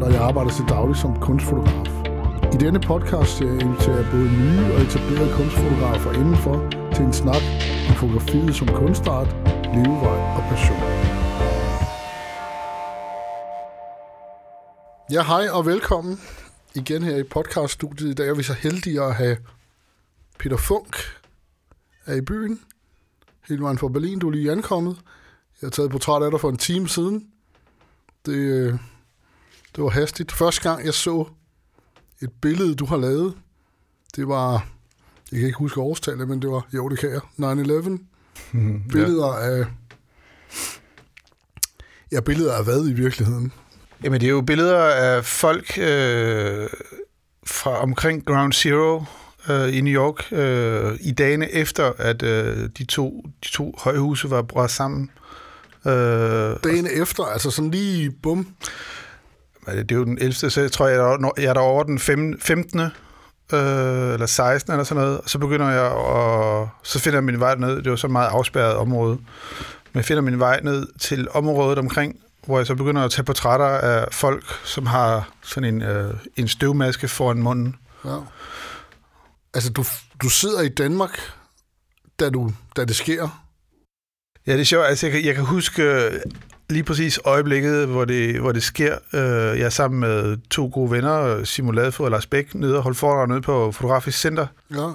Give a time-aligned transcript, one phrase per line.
[0.00, 1.86] Holt, og jeg arbejder til daglig som kunstfotograf.
[2.54, 6.56] I denne podcast inviterer jeg både nye og etablerede kunstfotografer indenfor
[6.94, 7.42] til en snak
[7.88, 9.28] om fotografiet som kunstart,
[9.76, 10.82] levevej og passion.
[15.12, 16.20] Ja, hej og velkommen
[16.74, 18.10] igen her i podcaststudiet.
[18.10, 19.36] I dag er vi så heldige at have
[20.38, 20.96] Peter Funk
[22.06, 22.60] er i byen.
[23.48, 24.18] Hele vejen fra Berlin.
[24.18, 24.96] Du er lige ankommet.
[25.62, 27.26] Jeg har taget portræt af dig for en time siden.
[28.26, 28.74] Det, øh,
[29.76, 30.32] det var hastigt.
[30.32, 31.24] Første gang, jeg så
[32.22, 33.34] et billede, du har lavet,
[34.16, 34.66] det var,
[35.32, 37.98] jeg kan ikke huske årstallet, men det var, jo, det kan jeg, 9-11.
[38.92, 39.60] Billeder ja.
[39.60, 39.66] af,
[42.12, 43.52] ja, billeder af hvad i virkeligheden?
[44.04, 46.68] Jamen, det er jo billeder af folk øh,
[47.46, 49.04] fra omkring Ground Zero
[49.50, 54.30] øh, i New York øh, i dagene efter, at øh, de, to, de to højhuse
[54.30, 55.10] var brudt sammen.
[55.86, 55.92] Øh,
[56.64, 58.54] Dagene efter, altså sådan lige bum.
[59.66, 60.32] Det er jo den 11.
[60.32, 62.80] så jeg tror, jeg er, jeg er der over den 15.
[62.80, 64.72] Øh, eller 16.
[64.72, 67.90] eller sådan noget, og så begynder jeg at, så finder jeg min vej ned, det
[67.90, 69.16] var så meget afspærret område,
[69.92, 73.24] men jeg finder min vej ned til området omkring, hvor jeg så begynder at tage
[73.24, 77.76] portrætter af folk, som har sådan en, øh, en støvmaske foran munden.
[78.04, 78.16] Ja.
[79.54, 79.84] Altså, du,
[80.22, 81.18] du sidder i Danmark,
[82.20, 83.46] da, du, da det sker?
[84.46, 84.86] Ja, det er sjovt.
[84.86, 85.82] Altså, jeg, kan, jeg kan huske
[86.70, 88.98] lige præcis øjeblikket, hvor det, hvor det sker.
[89.12, 92.82] Øh, jeg er sammen med to gode venner, Simon Ladefod og Lars Bæk, nede og
[92.82, 94.46] holde foredrag nede på Fotografisk Center.
[94.70, 94.88] Ja.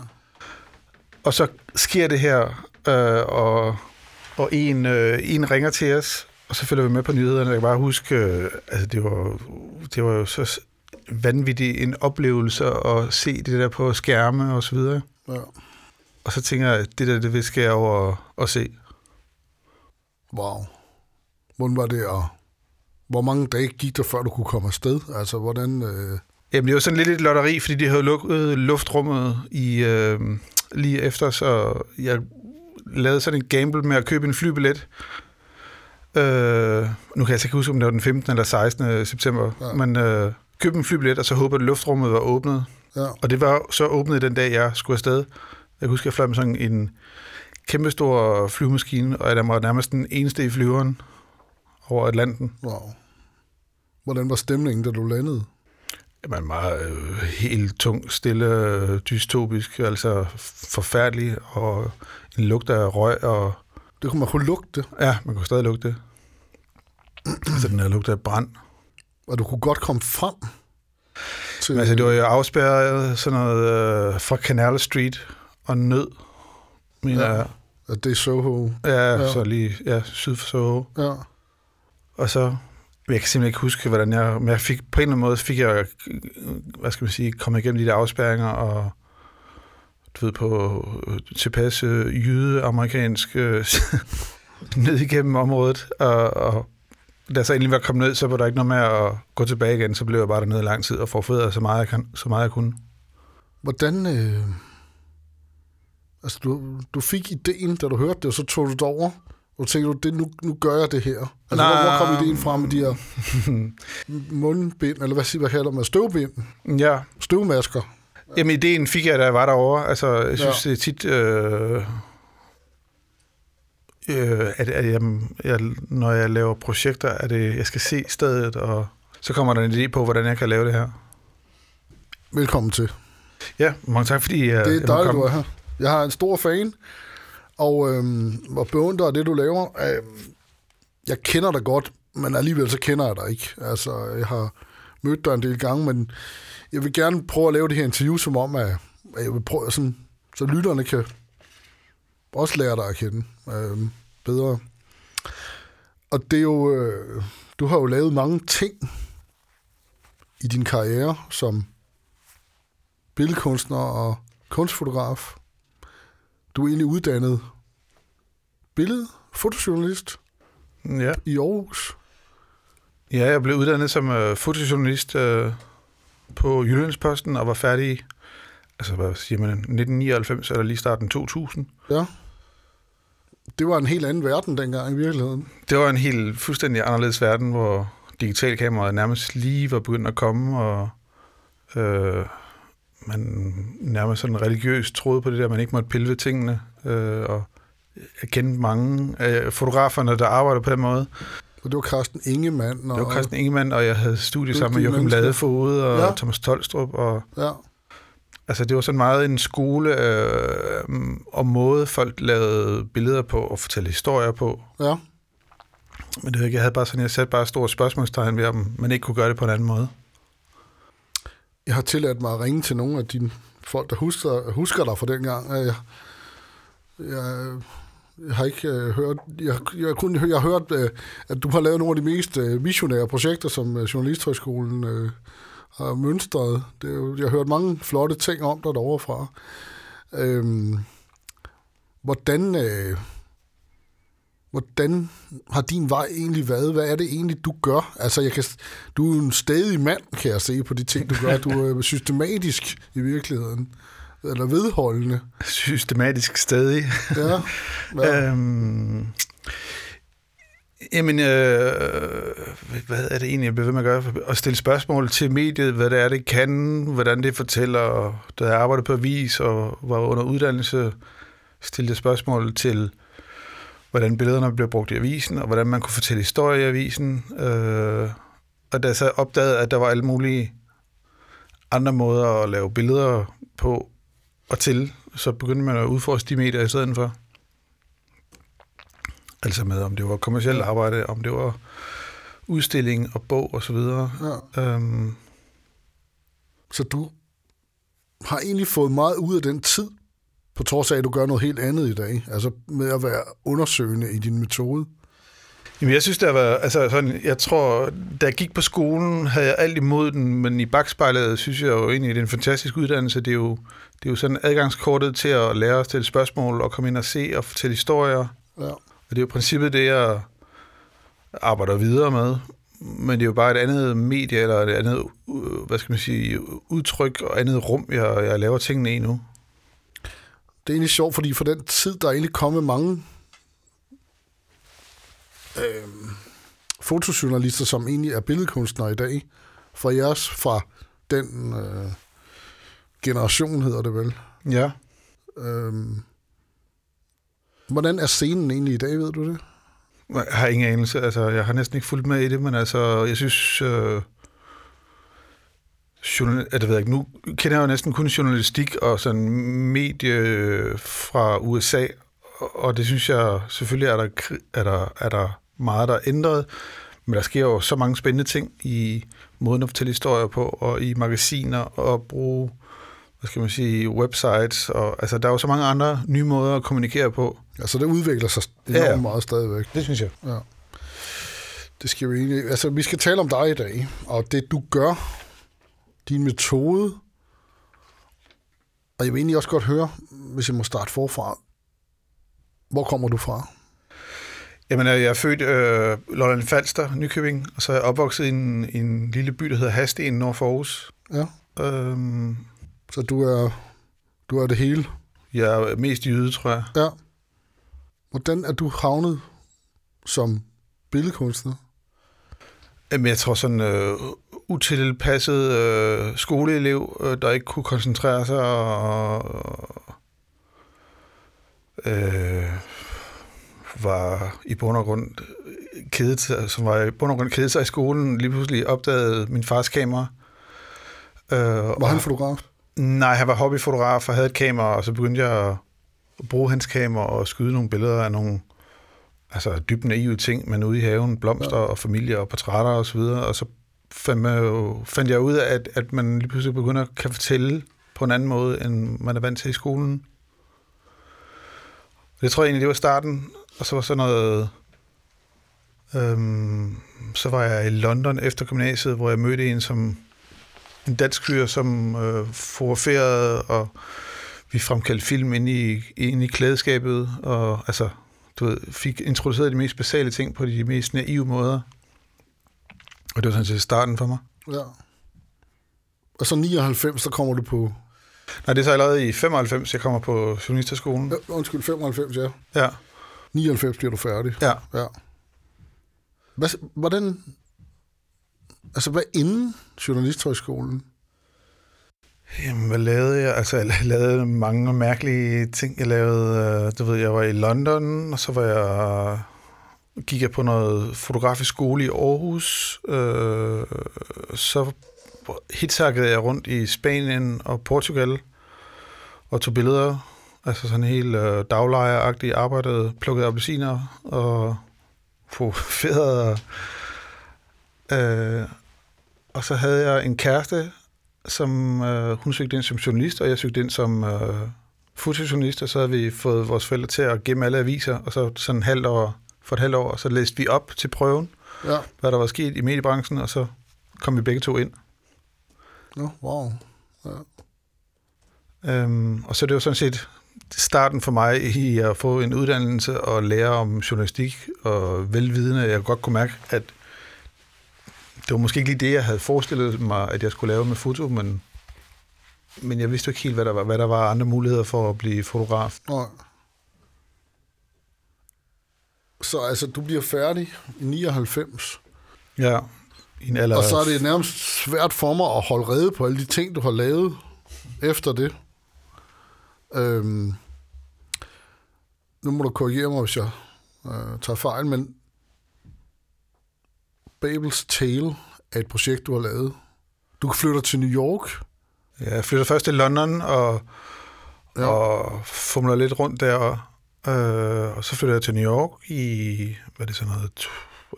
[1.23, 3.78] Og så sker det her, øh, og,
[4.38, 7.50] og en, øh, en ringer til os, og så følger vi med på nyhederne.
[7.50, 9.40] Jeg kan bare huske, øh, altså det var,
[9.96, 10.59] det var jo så
[11.09, 15.02] vanvittig en oplevelse at se det der på skærme og så videre.
[15.28, 15.40] Ja.
[16.23, 18.72] Og så tænker jeg, det der, det vil jeg over og se.
[20.34, 20.75] Wow.
[21.57, 22.25] Hvordan var det, og
[23.07, 24.99] hvor mange dage gik der, før du kunne komme afsted?
[25.16, 25.83] Altså, hvordan...
[25.83, 26.19] Øh...
[26.53, 30.19] Jamen, det var sådan lidt et lotteri, fordi de havde lukket luftrummet i, øh,
[30.71, 32.19] lige efter, så jeg
[32.85, 34.88] lavede sådan en gamble med at købe en flybillet.
[36.17, 36.81] Øh,
[37.16, 38.31] nu kan jeg altså ikke huske, om det var den 15.
[38.31, 39.05] eller 16.
[39.05, 39.73] september, ja.
[39.73, 42.66] men øh, købte en flybillet, og så håbede, at luftrummet var åbnet.
[42.95, 43.07] Ja.
[43.22, 45.17] Og det var så åbnet den dag, jeg skulle afsted.
[45.17, 45.25] Jeg
[45.79, 46.91] kan huske, at jeg fløj med sådan en
[47.67, 51.01] kæmpestor flyvemaskine, og jeg var nærmest den eneste i flyveren
[51.90, 52.53] over Atlanten.
[52.63, 52.94] Wow.
[54.03, 55.44] Hvordan var stemningen, da du landede?
[56.23, 60.25] Jamen meget øh, helt tung, stille, dystopisk, altså
[60.69, 61.91] forfærdelig, og
[62.38, 63.23] en lugt af røg.
[63.23, 63.53] Og,
[64.01, 64.84] det kunne man kunne lugte?
[65.00, 65.96] Ja, man kunne stadig lugte det.
[67.47, 68.50] altså den her lugt af brand.
[69.28, 70.35] Og du kunne godt komme frem?
[71.62, 71.73] Til...
[71.73, 75.28] Men, altså det var jo afspærret sådan noget øh, fra Canal Street
[75.63, 76.07] og nød,
[77.03, 77.34] mener ja.
[77.34, 77.47] jeg.
[77.88, 78.69] Det er Soho.
[78.84, 80.84] Ja, ja, så lige ja, syd for Soho.
[80.97, 81.13] Ja.
[82.18, 82.56] Og så,
[83.08, 85.38] jeg kan simpelthen ikke huske, hvordan jeg, men jeg fik, på en eller anden måde
[85.38, 85.86] fik jeg,
[86.80, 88.92] hvad skal man sige, kommet igennem de der afspærringer, og
[90.14, 93.66] du ved, på øh, tilpas øh, jyde-amerikansk øh,
[94.86, 96.66] ned igennem området, og, og
[97.30, 99.46] da jeg så endelig var kommet ned, så var der ikke noget med at gå
[99.46, 101.88] tilbage igen, så blev jeg bare dernede i lang tid og forfedret så meget, jeg
[101.88, 102.74] kan, så meget jeg kunne.
[103.62, 104.44] Hvordan, øh,
[106.24, 109.12] altså du, du fik ideen, da du hørte det, og så tog du det over,
[109.57, 111.19] og tænkte du, det, nu, nu gør jeg det her.
[111.51, 111.81] Altså, Nej.
[111.81, 112.93] hvor, hvor kom ideen fra med de her
[114.41, 116.31] mundbind, eller hvad, hvad kalder man, støvbind?
[116.79, 116.99] Ja.
[117.19, 117.95] Støvmasker?
[118.38, 119.88] Jamen, ideen fik jeg, da jeg var derovre.
[119.88, 120.69] Altså, jeg synes, ja.
[120.69, 121.05] det er tit...
[121.05, 121.75] Øh,
[124.09, 125.01] øh, at, at jeg,
[125.43, 128.87] jeg, når jeg laver projekter, at det, jeg skal se stedet, og
[129.22, 130.87] så kommer der en idé på, hvordan jeg kan lave det her.
[132.31, 132.91] Velkommen til.
[133.59, 135.43] Ja, mange tak, fordi jeg Det er dejligt, du er her.
[135.79, 136.73] Jeg har en stor fan,
[137.57, 139.67] og, øhm, og beundrer det, du laver.
[139.81, 140.35] Øhm,
[141.07, 143.49] jeg kender dig godt, men alligevel så kender jeg dig ikke.
[143.57, 144.53] Altså, jeg har
[145.01, 146.11] mødt dig en del gange, men
[146.71, 148.78] jeg vil gerne prøve at lave det her interview, som om, at,
[149.17, 149.97] at jeg vil prøve, sådan,
[150.37, 151.05] så lytterne kan
[152.34, 153.23] også lære dig at kende
[153.53, 153.91] øhm,
[154.23, 154.59] bedre.
[156.11, 157.23] Og det er jo, øh,
[157.59, 158.73] du har jo lavet mange ting
[160.41, 161.66] i din karriere som
[163.16, 164.16] billedkunstner og
[164.49, 165.35] kunstfotograf.
[166.55, 167.41] Du er egentlig uddannet
[168.75, 170.19] billede, fotojournalist
[170.85, 171.13] ja.
[171.25, 171.97] i Aarhus.
[173.11, 175.53] Ja, jeg blev uddannet som uh, fotojournalist uh,
[176.35, 178.05] på Jyllandsposten og var færdig,
[178.79, 181.66] altså hvad siger man, 1999 eller lige starten 2000.
[181.90, 182.05] Ja.
[183.59, 185.47] Det var en helt anden verden dengang i virkeligheden.
[185.69, 190.59] Det var en helt fuldstændig anderledes verden, hvor digitalkameraet nærmest lige var begyndt at komme,
[190.59, 190.90] og
[191.75, 192.25] øh,
[193.05, 197.22] man nærmest sådan religiøst troede på det der, man ikke måtte pille ved tingene, øh,
[197.29, 197.43] og
[198.22, 201.05] jeg kendte mange af fotograferne, der arbejder på den måde.
[201.63, 202.91] Og det var Carsten Ingemann.
[202.91, 205.07] Og, Det var Christian Ingemann, og jeg havde studie sammen med Joachim.
[205.07, 206.11] Ladefoged og Ja.
[206.16, 206.93] Thomas Tolstrup.
[206.93, 207.49] Og, Ja,
[208.47, 210.78] altså, det var sådan meget en skole øh,
[211.34, 214.61] om måde, folk lavede billeder på og fortalte historier på.
[214.79, 214.96] ja.
[216.23, 218.72] Men det var ikke, jeg havde bare sådan, jeg satte bare store spørgsmålstegn ved, om
[218.79, 219.87] man ikke kunne gøre det på en anden måde.
[221.67, 223.32] Jeg har tilladt mig at ringe til nogle af dine
[223.64, 225.52] folk, der husker, husker dig fra dengang.
[225.52, 225.76] Øh, jeg,
[227.00, 227.52] jeg,
[228.28, 230.90] jeg har ikke øh, hørt, jeg, jeg, kun, jeg har hørt, øh,
[231.28, 235.09] at du har lavet nogle af de mest øh, missionære projekter, som øh, Journalisthøjskolen øh,
[235.70, 236.64] har mønstret.
[236.82, 239.28] Det er jo, jeg har hørt mange flotte ting om dig derovre fra.
[240.14, 240.73] Øh,
[242.02, 242.97] hvordan, øh,
[244.55, 245.09] hvordan
[245.52, 246.73] har din vej egentlig været?
[246.73, 247.96] Hvad er det egentlig, du gør?
[247.99, 248.43] Altså, jeg kan,
[248.97, 251.37] du er en stedig mand, kan jeg se på de ting, du gør.
[251.37, 253.69] Du er systematisk i virkeligheden.
[254.23, 255.19] Eller vedholdende.
[255.43, 256.84] Systematisk stadig.
[257.15, 257.39] Ja.
[258.03, 258.27] ja.
[258.27, 259.07] Øhm,
[260.93, 261.72] jamen, øh,
[262.88, 264.03] hvad er det egentlig, jeg bliver ved med at gøre?
[264.27, 268.15] At stille spørgsmål til mediet, hvad det er, det kan, hvordan det fortæller.
[268.39, 270.93] Da jeg arbejdede på avis og var under uddannelse,
[271.62, 272.91] stillede spørgsmål til,
[273.96, 277.25] hvordan billederne blev brugt i avisen, og hvordan man kunne fortælle historie i avisen.
[277.38, 278.10] Øh,
[278.74, 280.53] og da jeg så opdagede, at der var alle mulige
[281.72, 283.89] andre måder at lave billeder på
[284.50, 287.15] og til, så begyndte man at udforske de medier i stedet for.
[289.44, 291.58] Altså med, om det var kommersielt arbejde, om det var
[292.48, 294.12] udstilling og bog og så videre.
[294.56, 294.62] ja.
[294.62, 295.15] Øhm,
[296.72, 297.10] Så du
[298.25, 299.88] har egentlig fået meget ud af den tid,
[300.55, 302.25] på trods af, at du gør noget helt andet i dag.
[302.31, 304.86] Altså med at være undersøgende i din metode.
[305.81, 307.89] Jamen, jeg synes, det har været, altså sådan, jeg tror,
[308.22, 311.67] da jeg gik på skolen, havde jeg alt imod den, men i bagspejlet synes jeg
[311.67, 313.22] jo egentlig, det er en fantastisk uddannelse.
[313.22, 313.57] Det er jo,
[314.00, 317.05] det er jo sådan adgangskortet til at lære at stille spørgsmål og komme ind og
[317.05, 318.27] se og fortælle historier.
[318.60, 318.63] Ja.
[318.65, 320.19] Og det er jo princippet det, jeg
[321.41, 322.36] arbejder videre med.
[322.79, 325.03] Men det er jo bare et andet medie, eller et andet,
[325.67, 329.22] hvad skal man sige, udtryk og andet rum, jeg, jeg laver tingene i nu.
[330.67, 333.03] Det er egentlig sjovt, fordi for den tid, der er egentlig kommet mange
[335.58, 335.84] øh,
[336.82, 339.25] fotojournalister, som egentlig er billedkunstnere i dag,
[339.74, 340.62] fra jeres, fra
[341.12, 341.91] den øh,
[343.01, 344.15] generation, hedder det vel.
[344.50, 344.72] Ja.
[345.38, 345.74] Øh,
[347.68, 349.38] hvordan er scenen egentlig i dag, ved du det?
[350.10, 351.01] Jeg har ingen anelse.
[351.01, 353.62] Altså, jeg har næsten ikke fulgt med i det, men altså, jeg synes...
[353.62, 354.01] Øh,
[356.19, 357.07] journal, det ved jeg ikke, nu
[357.38, 359.29] kender jeg jo næsten kun journalistik og sådan
[359.74, 361.88] medie fra USA,
[362.39, 364.07] og- det synes jeg, selvfølgelig er der,
[364.53, 366.46] er der, er der meget, der er ændret,
[367.05, 369.03] men der sker jo så mange spændende ting i
[369.39, 372.51] måden at fortælle historier på, og i magasiner, og bruge,
[373.19, 376.55] hvad skal man sige, websites, og altså, der er jo så mange andre nye måder
[376.55, 377.38] at kommunikere på.
[377.60, 378.96] Altså, det udvikler sig enormt ja.
[378.96, 379.65] meget stadigvæk.
[379.74, 380.10] Det synes jeg.
[380.25, 380.38] Ja.
[381.81, 382.50] Det skal vi egentlig...
[382.50, 385.22] Altså, vi skal tale om dig i dag, og det du gør,
[386.10, 386.93] din metode.
[389.00, 391.39] Og jeg vil egentlig også godt høre, hvis jeg må starte forfra.
[392.69, 393.48] Hvor kommer du fra?
[394.69, 398.69] Jamen, jeg er født øh, Lolland Falster, Nykøbing, og så er jeg opvokset i en,
[398.69, 400.91] i en lille by, der hedder Hasten, nord for Aarhus.
[401.13, 401.25] Ja.
[401.63, 402.38] Øhm,
[402.93, 403.50] Så du er,
[404.30, 404.86] du er det hele.
[405.34, 406.63] jeg er mest jyde, tror jeg.
[406.75, 406.88] Ja.
[408.12, 409.22] Hvordan er du havnet
[410.06, 410.41] som
[410.91, 411.53] billedkunstner?
[412.91, 413.98] Jamen, jeg tror sådan øh,
[414.48, 419.70] utilpasset øh, skoleelev, øh, der ikke kunne koncentrere sig og
[421.86, 422.44] øh,
[423.84, 425.10] var i bund og grund
[425.92, 429.25] kedet, sig- som var i bund og grund kedet sig i skolen, lige pludselig opdagede
[429.30, 430.06] min fars kamera.
[431.32, 431.38] Øh,
[431.82, 432.38] Var han fotograf?
[432.75, 435.56] Nej, han var hobbyfotograf og havde et kamera, og så begyndte jeg at
[436.30, 438.40] bruge hans kamera og skyde nogle billeder af nogle
[439.32, 441.64] altså dybt naive ting, men ude i haven, blomster ja.
[441.64, 443.46] og familie og portrætter og så videre, og så
[443.96, 447.64] fandt, fandt jeg ud af, at, at man lige pludselig begynder at kan fortælle
[447.96, 450.06] på en anden måde, end man er vant til i skolen.
[452.22, 454.50] Det tror jeg egentlig, det var starten, og så var sådan noget...
[455.96, 456.78] Øhm,
[457.14, 459.98] så var jeg i London efter gymnasiet, hvor jeg mødte en, som
[460.88, 463.68] en dansk fyr, som øh, fotograferede, og
[464.52, 467.90] vi fremkaldte film ind i, ind i klædeskabet, og altså,
[468.40, 471.60] du ved, fik introduceret de mest basale ting på de mest naive måder.
[473.15, 474.17] Og det var sådan set starten for mig.
[474.51, 474.62] Ja.
[476.19, 477.74] Og så 99, så kommer du på...
[478.48, 481.10] Nej, det er så allerede i 95, jeg kommer på journalisterskolen.
[481.10, 482.29] Ja, undskyld, 95, ja.
[482.55, 482.69] Ja,
[483.34, 484.34] 99 bliver du færdig.
[484.41, 484.53] ja.
[484.74, 484.86] Ja.
[486.36, 487.24] Hvad, hvordan...
[488.75, 489.55] Altså, hvad inden
[489.88, 490.84] Journalisthøjskolen?
[492.43, 493.36] Jamen, hvad lavede jeg?
[493.36, 495.79] Altså, jeg lavede mange mærkelige ting.
[495.79, 499.19] Jeg lavede, øh, du ved, jeg var i London, og så var jeg
[500.08, 502.80] gik jeg på noget fotografisk skole i Aarhus.
[502.88, 503.64] Øh,
[504.36, 504.72] så
[505.54, 508.20] hitsakkede jeg rundt i Spanien og Portugal
[509.30, 510.12] og tog billeder.
[510.46, 514.56] Altså sådan helt øh, daglejeragtigt arbejdede, plukkede appelsiner og
[515.32, 516.38] fotograferede.
[517.92, 518.48] Øh,
[519.34, 520.72] og så havde jeg en kæreste,
[521.25, 524.48] som øh, hun søgte ind som journalist, og jeg søgte ind som øh,
[524.96, 528.32] fotojournalist, og så havde vi fået vores forældre til at gemme alle aviser, og så
[528.36, 531.30] sådan en halvt år, for et halvt år, og så læste vi op til prøven,
[531.66, 531.78] Ja.
[532.00, 533.46] hvad der var sket i mediebranchen, og så
[534.02, 534.72] kom vi begge to ind.
[535.96, 536.52] Nå, wow.
[538.66, 540.10] Øhm, og så det jo sådan set
[540.52, 545.84] starten for mig i at få en uddannelse og lære om journalistik, og velvidende, jeg
[545.84, 546.64] godt kunne mærke, at
[548.16, 550.75] det var måske ikke lige det, jeg havde forestillet mig, at jeg skulle lave med
[550.75, 551.42] foto, men,
[552.62, 554.90] men jeg vidste jo ikke helt, hvad der var, hvad der var andre muligheder for
[554.90, 555.80] at blive fotograf.
[555.90, 556.06] Nej.
[559.25, 561.82] Så altså, du bliver færdig i 99,
[562.38, 562.60] Ja,
[563.22, 566.05] i en alder og så er det nærmest svært for mig at holde rede på
[566.05, 567.17] alle de ting, du har lavet
[567.82, 568.36] efter det.
[569.75, 570.34] Øhm,
[572.22, 573.29] nu må du korrigere mig, hvis jeg
[573.86, 574.96] øh, tager fejl, men
[577.22, 578.15] Babels Tale
[578.51, 579.53] er et projekt, du har lavet.
[580.22, 581.29] Du flytter til New York.
[582.01, 583.62] Ja, jeg flytter først til London og,
[584.58, 584.65] Ja.
[584.65, 586.72] og fumler lidt rundt der.
[587.08, 590.32] Øh, og så flytter jeg til New York i, hvad er det sådan noget,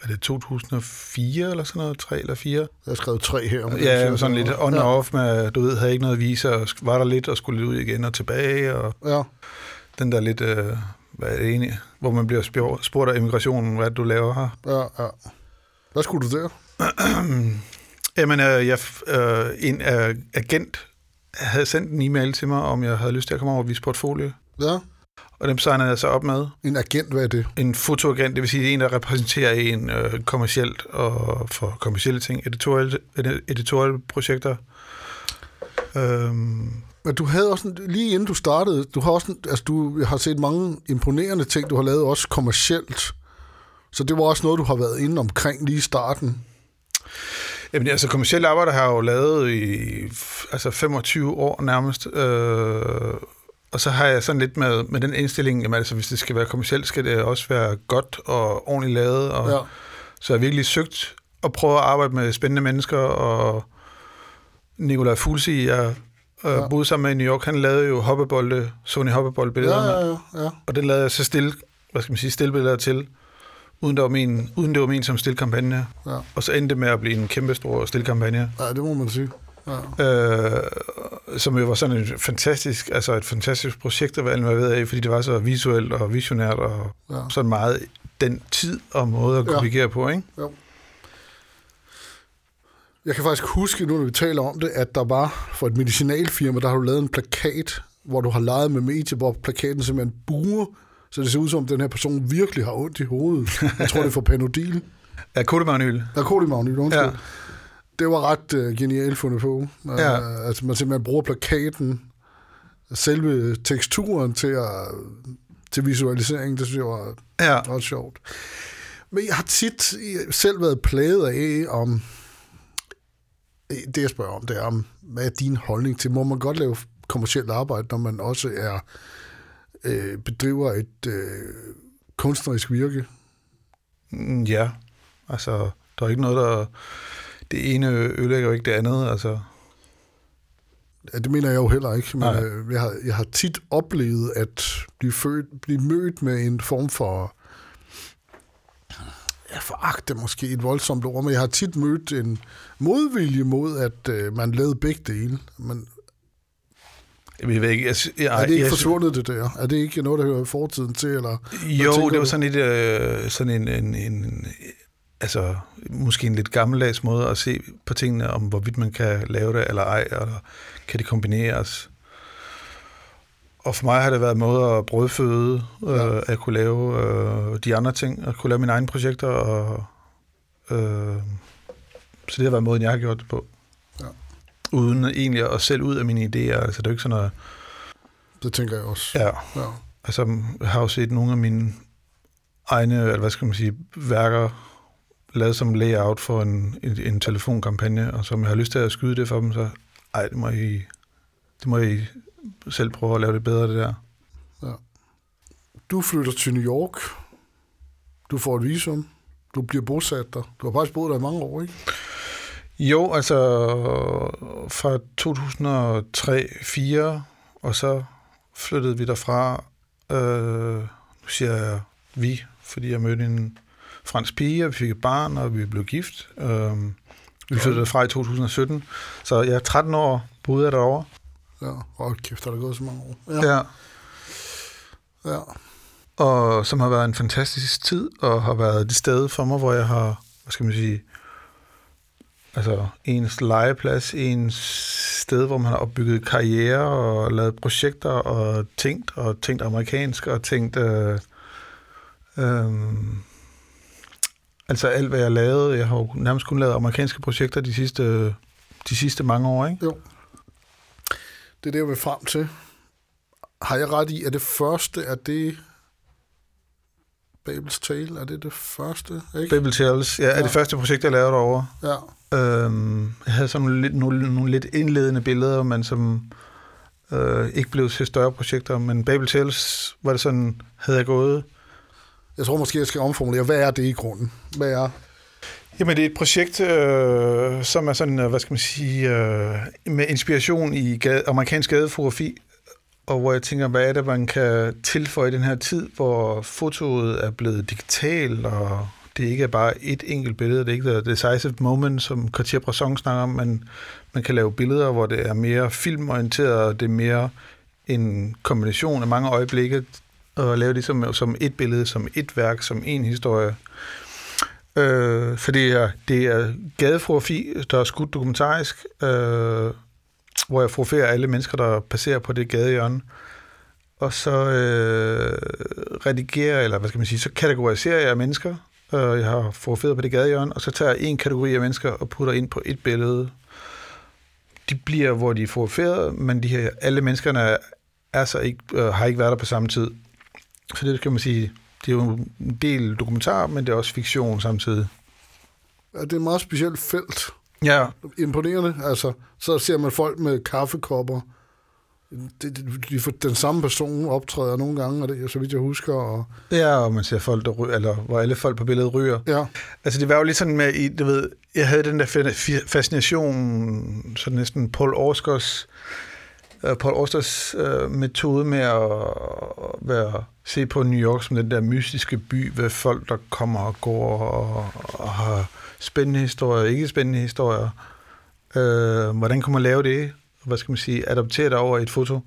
[0.04, 2.60] er det 2004 eller sådan noget, 3 eller 4?
[2.60, 3.68] Jeg har skrevet tre her.
[3.68, 4.82] men det Ja, er sådan lidt on ja.
[4.98, 7.70] off med, du ved, havde ikke noget vise, og var der lidt og skulle lidt
[7.70, 9.22] ud igen og tilbage, og Ja,
[10.00, 10.66] den der lidt, øh,
[11.12, 14.34] hvad er det egentlig, hvor man bliver spurgt, spurgt af immigrationen, hvad det, du laver
[14.34, 14.58] her.
[14.66, 15.10] ja, ja.
[15.94, 16.50] Hvad skulle du der?
[18.18, 20.88] Jamen, øh, jeg, øh, en øh, agent
[21.34, 23.70] havde sendt en e-mail til mig, om jeg havde lyst til at komme over og
[23.70, 24.32] vise portfolio.
[24.62, 24.78] Ja,
[25.39, 26.46] Og dem signede jeg så op med.
[26.63, 27.46] en agent, hvad er det?
[27.58, 32.41] En fotoagent, det vil sige en, der repræsenterer en øh, kommercielt og for kommercielle ting,
[32.46, 33.00] editorielle,
[33.48, 34.56] editorielle projekter.
[35.96, 36.72] Øhm,
[37.06, 40.39] Men du havde også, lige inden du startede, du har også, altså du har set
[40.39, 43.12] mange imponerende ting, du har lavet også kommercielt.
[43.91, 46.46] Så det var også noget, du har været inde omkring lige i starten.
[47.74, 49.70] Jamen, altså kommersielt arbejde har jeg jo lavet i
[50.51, 52.08] altså 25 år nærmest.
[52.13, 53.13] Øh,
[53.71, 56.36] og så har jeg sådan lidt med, med den indstilling, jamen, altså, hvis det skal
[56.36, 59.31] være kommercielt, skal det også være godt og ordentligt lavet.
[59.31, 59.57] Og, Ja.
[60.21, 63.63] Så jeg har virkelig søgt at prøve at arbejde med spændende mennesker, og
[64.77, 65.95] Nikolaj Fulsi, jeg
[66.45, 66.67] øh, Ja.
[66.67, 70.43] boede sammen med i New York, han lavede jo hoppebolde, Sony hoppebolde-billederne, Ja, ja, ja,
[70.43, 70.50] ja.
[70.67, 71.53] og det lavede jeg så stille,
[71.91, 73.07] hvad skal man sige, stillbilleder til,
[73.81, 75.88] uden, der var min, uden det var min som stillkampagne.
[76.05, 76.17] Ja.
[76.36, 79.09] Og så endte det med at blive en kæmpe stor stillkampagne, ja, det må man
[79.09, 79.29] sige.
[80.00, 80.05] Ja.
[80.05, 80.63] øh,
[81.38, 85.00] som jo var sådan et fantastisk, altså et fantastisk projekt at være involveret af, fordi
[85.01, 87.15] det var så visuelt og visionært og Ja.
[87.29, 87.79] sådan meget
[88.22, 89.51] den tid og måde at Ja.
[89.51, 90.24] kommunikere på, ikke?
[93.06, 95.77] Jeg kan faktisk huske, nu når vi taler om det, at der var for et
[95.77, 99.84] medicinalfirma, der har du lavet en plakat, hvor du har leget med medier, hvor plakaten
[99.84, 100.65] simpelthen buer,
[101.12, 103.62] så det ser ud som, at den her person virkelig har ondt i hovedet.
[103.79, 104.82] Jeg tror, det er for Panodil.
[105.36, 106.01] Ja, kodemagnyl.
[106.15, 107.03] Narkotimagnyt, undskyld.
[107.03, 107.10] Ja.
[108.00, 108.04] Ja.
[108.06, 109.68] Det var ret uh, genialt fundet på.
[109.86, 110.20] Ja.
[110.20, 112.01] Uh, altså man simpelthen bruger plakaten,
[112.94, 114.88] selve teksturen til, at,
[115.72, 117.60] til visualisering, det synes jeg var Ja.
[117.75, 118.20] ret sjovt.
[119.12, 119.82] Men jeg har tit
[120.32, 122.01] selv været plaget af, om
[123.70, 126.60] det jeg spørger om, det er om, hvad er din holdning til, må man godt
[126.60, 126.75] lave
[127.08, 128.80] kommersielt arbejde, når man også er
[129.84, 131.54] øh, bedriver et øh,
[132.18, 133.06] kunstnerisk virke?
[134.12, 134.70] Mm, Ja,
[135.30, 136.66] altså, der er ikke noget, der...
[137.51, 139.39] Det ene ødelægger jo ikke det andet, altså.
[141.13, 144.32] Ja, det mener jeg jo heller ikke, men øh, jeg, har, jeg har tit oplevet
[144.36, 147.34] at blive, født, blive mødt med en form for
[149.54, 152.39] ja, foragt er måske et voldsomt ord, men jeg har tit mødt en
[152.80, 155.39] modvilje mod, at øh, man lavede begge dele.
[155.58, 155.88] Men
[157.39, 159.50] Jeg ved ikke, jeg, jeg, er det ikke jeg, forsvundet, det der?
[159.60, 161.10] Er det ikke noget, der hører fortiden til?
[161.10, 161.38] Eller?
[161.66, 164.48] Jo, det var sådan, et, øh, sådan en, en, en,
[165.21, 165.55] altså,
[165.89, 169.65] måske en lidt gammeldags måde at se på tingene, om hvorvidt man kan lave det
[169.69, 170.39] eller ej, eller
[170.88, 171.89] kan det kombineres.
[173.59, 176.19] Og for mig har det været en måde at brødføde, øh, Ja.
[176.27, 179.83] at kunne lave øh, de andre ting, at kunne lave mine egne projekter, og,
[180.71, 181.15] øh,
[182.29, 183.45] så det har været måden, jeg har gjort det på.
[184.00, 184.05] Ja.
[184.71, 187.31] Uden egentlig at selv ud af mine idéer, altså det er jo ikke sådan noget,
[188.43, 189.19] Det tænker jeg også.
[189.19, 189.27] ja,
[189.62, 189.65] Ja.
[190.03, 191.74] Altså, jeg har jo set nogle af mine
[192.69, 194.66] egne, eller hvad skal man sige, værker
[195.38, 198.91] lavet som layout for en, en, en telefonkampagne, og som jeg har lyst til at
[198.91, 199.70] skyde det for dem, så
[200.13, 200.74] ej, det må I,
[201.60, 202.00] det må I
[202.70, 203.94] selv prøve at lave det bedre, det der.
[205.91, 206.98] Du flytter til New York.
[208.32, 209.08] Du får et visum.
[209.56, 210.56] Du bliver bosat der.
[210.62, 211.74] Du har faktisk boet der i mange år, ikke?
[212.79, 213.36] Jo, altså
[214.67, 214.98] fra
[217.17, 217.22] 2003-2004,
[217.62, 218.03] og så
[218.56, 219.63] flyttede vi derfra.
[220.12, 220.79] Øh,
[221.22, 221.82] nu siger jeg
[222.15, 223.58] vi, fordi jeg mødte en
[224.08, 226.28] fransk pige, og vi fik et barn, og vi blev gift.
[226.38, 226.72] Øh,
[227.50, 228.84] vi flyttede fra i 2017,
[229.24, 231.04] så jeg er 13 år boede jeg derovre.
[231.62, 233.16] Ja, hold kæft, der er gået så mange år.
[233.34, 233.54] Ja.
[233.54, 233.62] ja.
[235.26, 235.40] Ja.
[236.18, 239.74] Og som har været en fantastisk tid, og har været det sted for mig, hvor
[239.74, 241.04] jeg har, hvad skal man sige,
[242.56, 244.54] altså ens legeplads, ens
[245.22, 250.44] sted, hvor man har opbygget karriere og lavet projekter og tænkt, og tænkt amerikansk, og
[250.44, 250.78] tænkt...
[250.78, 251.20] Øh,
[252.38, 252.72] øh,
[254.69, 258.36] altså alt, hvad jeg lavede, jeg har jo nærmest kun lavet amerikanske projekter de sidste,
[258.89, 259.86] de sidste mange år, ikke?
[259.86, 259.97] Jo.
[261.63, 262.50] Det er det, jeg vil frem til.
[263.62, 265.57] Har jeg ret i, at det første er det
[267.45, 268.19] Babels Tale?
[268.19, 269.21] Er det det første?
[269.36, 269.55] Ikke?
[269.55, 270.43] Babel Tales, ja, er ja.
[270.43, 271.67] det første projekt, jeg lavede derovre.
[271.83, 271.95] Ja.
[272.38, 276.21] Øhm, jeg havde sådan nogle, lidt, nogle, nogle lidt indledende billeder, men som
[277.12, 278.77] øh, ikke blev til større projekter.
[278.77, 281.43] Men Babel Tales var det sådan, havde jeg gået.
[282.38, 284.32] Jeg tror måske, jeg skal omformulere, hvad er det i grunden?
[284.58, 284.89] Hvad er
[285.79, 289.56] Jamen, det er et projekt, øh, som er sådan, øh, hvad skal man sige, øh,
[289.86, 292.38] med inspiration i gade, amerikansk gadefotografi,
[293.08, 296.41] og hvor jeg tænker, hvad er det, man kan tilføje i den her tid, hvor
[296.41, 300.89] fotoet er blevet digital, og det ikke er bare et enkelt billede, det er ikke
[300.89, 303.63] the decisive moment, som Cartier-Bresson snakker om, men
[304.13, 307.29] man kan lave billeder, hvor det er mere filmorienteret, og det er mere
[307.88, 309.84] en kombination af mange øjeblikke,
[310.38, 313.56] og lave det som, som et billede, som et værk, som en historie.
[314.77, 319.72] Øh, for det er, det er gadefotografi, der er skudt dokumentarisk, øh,
[320.48, 323.01] hvor jeg fotograferer alle mennesker, der passerer på det gadehjørne.
[324.00, 325.38] Og så øh,
[326.06, 328.56] redigerer, eller hvad skal man sige, så kategoriserer jeg mennesker.
[328.93, 331.91] Øh, jeg har fotograferet på det gadehjørne, og så tager jeg en kategori af mennesker
[331.91, 333.30] og putter ind på et billede.
[334.69, 337.58] De bliver, hvor de er fotograferet, men de her, alle menneskerne
[338.13, 339.91] er så ikke, øh, har ikke været der på samme tid.
[340.75, 341.51] Så det kan man sige,
[341.86, 344.88] det er jo en del dokumentar, men det er også fiktion samtidig.
[345.93, 347.30] Ja, det er et meget specielt felt.
[347.63, 347.86] Ja.
[348.17, 348.75] Imponerende.
[348.84, 351.21] Altså, så ser man folk med kaffekopper.
[352.41, 355.93] Det, de, de, den samme person optræder nogle gange, og det, så vidt jeg husker.
[355.93, 356.25] Og...
[356.51, 359.19] Ja, og man ser folk, der ryger, eller hvor alle folk på billedet ryger.
[359.27, 359.45] Ja.
[359.84, 362.34] Altså, det var jo lidt sådan med, du ved, jeg havde den der
[362.67, 365.67] fascination, så næsten Paul Orskers,
[366.63, 368.91] Øh, uh, Paul Austers øh, metode med at
[369.82, 373.76] være se på New York som den der mystiske by, hvor folk, der kommer og
[373.82, 375.46] går og, og har
[375.80, 377.70] spændende historier, ikke spændende historier.
[378.56, 380.13] Øh, hvordan kan man lave det?
[380.43, 381.10] Hvad skal man sige?
[381.10, 382.20] Adoptere det over et foto.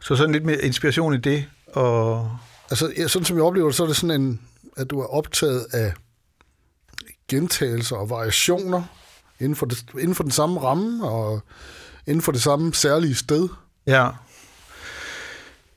[0.00, 1.44] Så sådan lidt mere inspiration i det.
[1.72, 2.30] Og...
[2.70, 4.40] Altså, ja, sådan som jeg oplever det, så er det sådan en,
[4.76, 5.92] at du er optaget af
[7.28, 8.82] gentagelser og variationer
[9.40, 11.42] inden for, det, inden for den samme ramme og
[12.06, 13.48] inden for det samme særlige sted.
[13.86, 14.08] Ja.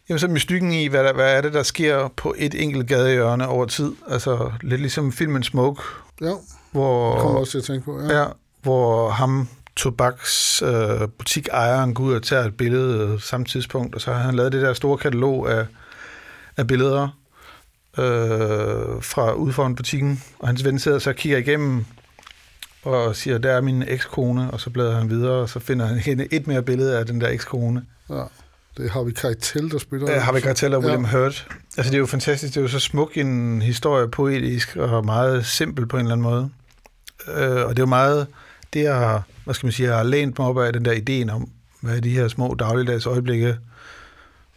[0.09, 3.47] Jamen så mystikken i, hvad, der, hvad er det, der sker på et enkelt gadehjørne
[3.47, 3.91] over tid.
[4.07, 5.81] Altså lidt ligesom filmen Smoke.
[6.21, 6.33] Ja,
[6.71, 8.01] hvor, det kommer også til at tænke på.
[8.01, 8.25] Ja, ja
[8.61, 14.01] hvor ham tobaks øh, butikejeren går ud og tager et billede øh, samme tidspunkt, og
[14.01, 15.65] så har han lavet det der store katalog af,
[16.57, 17.07] af billeder
[17.97, 21.85] øh, fra ude foran butikken, og hans ven sidder så og kigger igennem
[22.85, 26.27] og siger, der er min ekskone, og så bladrer han videre, og så finder han
[26.31, 27.85] et mere billede af den der ekskone.
[28.09, 28.23] Ja.
[28.77, 30.11] Det har vi Keitel, der spiller.
[30.11, 31.11] Ja, har vi Keitel og William ja.
[31.11, 31.47] Hurt.
[31.77, 32.53] Altså, det er jo fantastisk.
[32.53, 36.23] Det er jo så smuk en historie, poetisk og meget simpel på en eller anden
[36.23, 36.49] måde.
[37.35, 38.27] Øh, og det er jo meget
[38.73, 40.91] det, jeg har, hvad skal man sige, jeg har lænt mig op af den der
[40.91, 41.49] ideen om,
[41.81, 43.57] hvad er de her små dagligdags øjeblikke,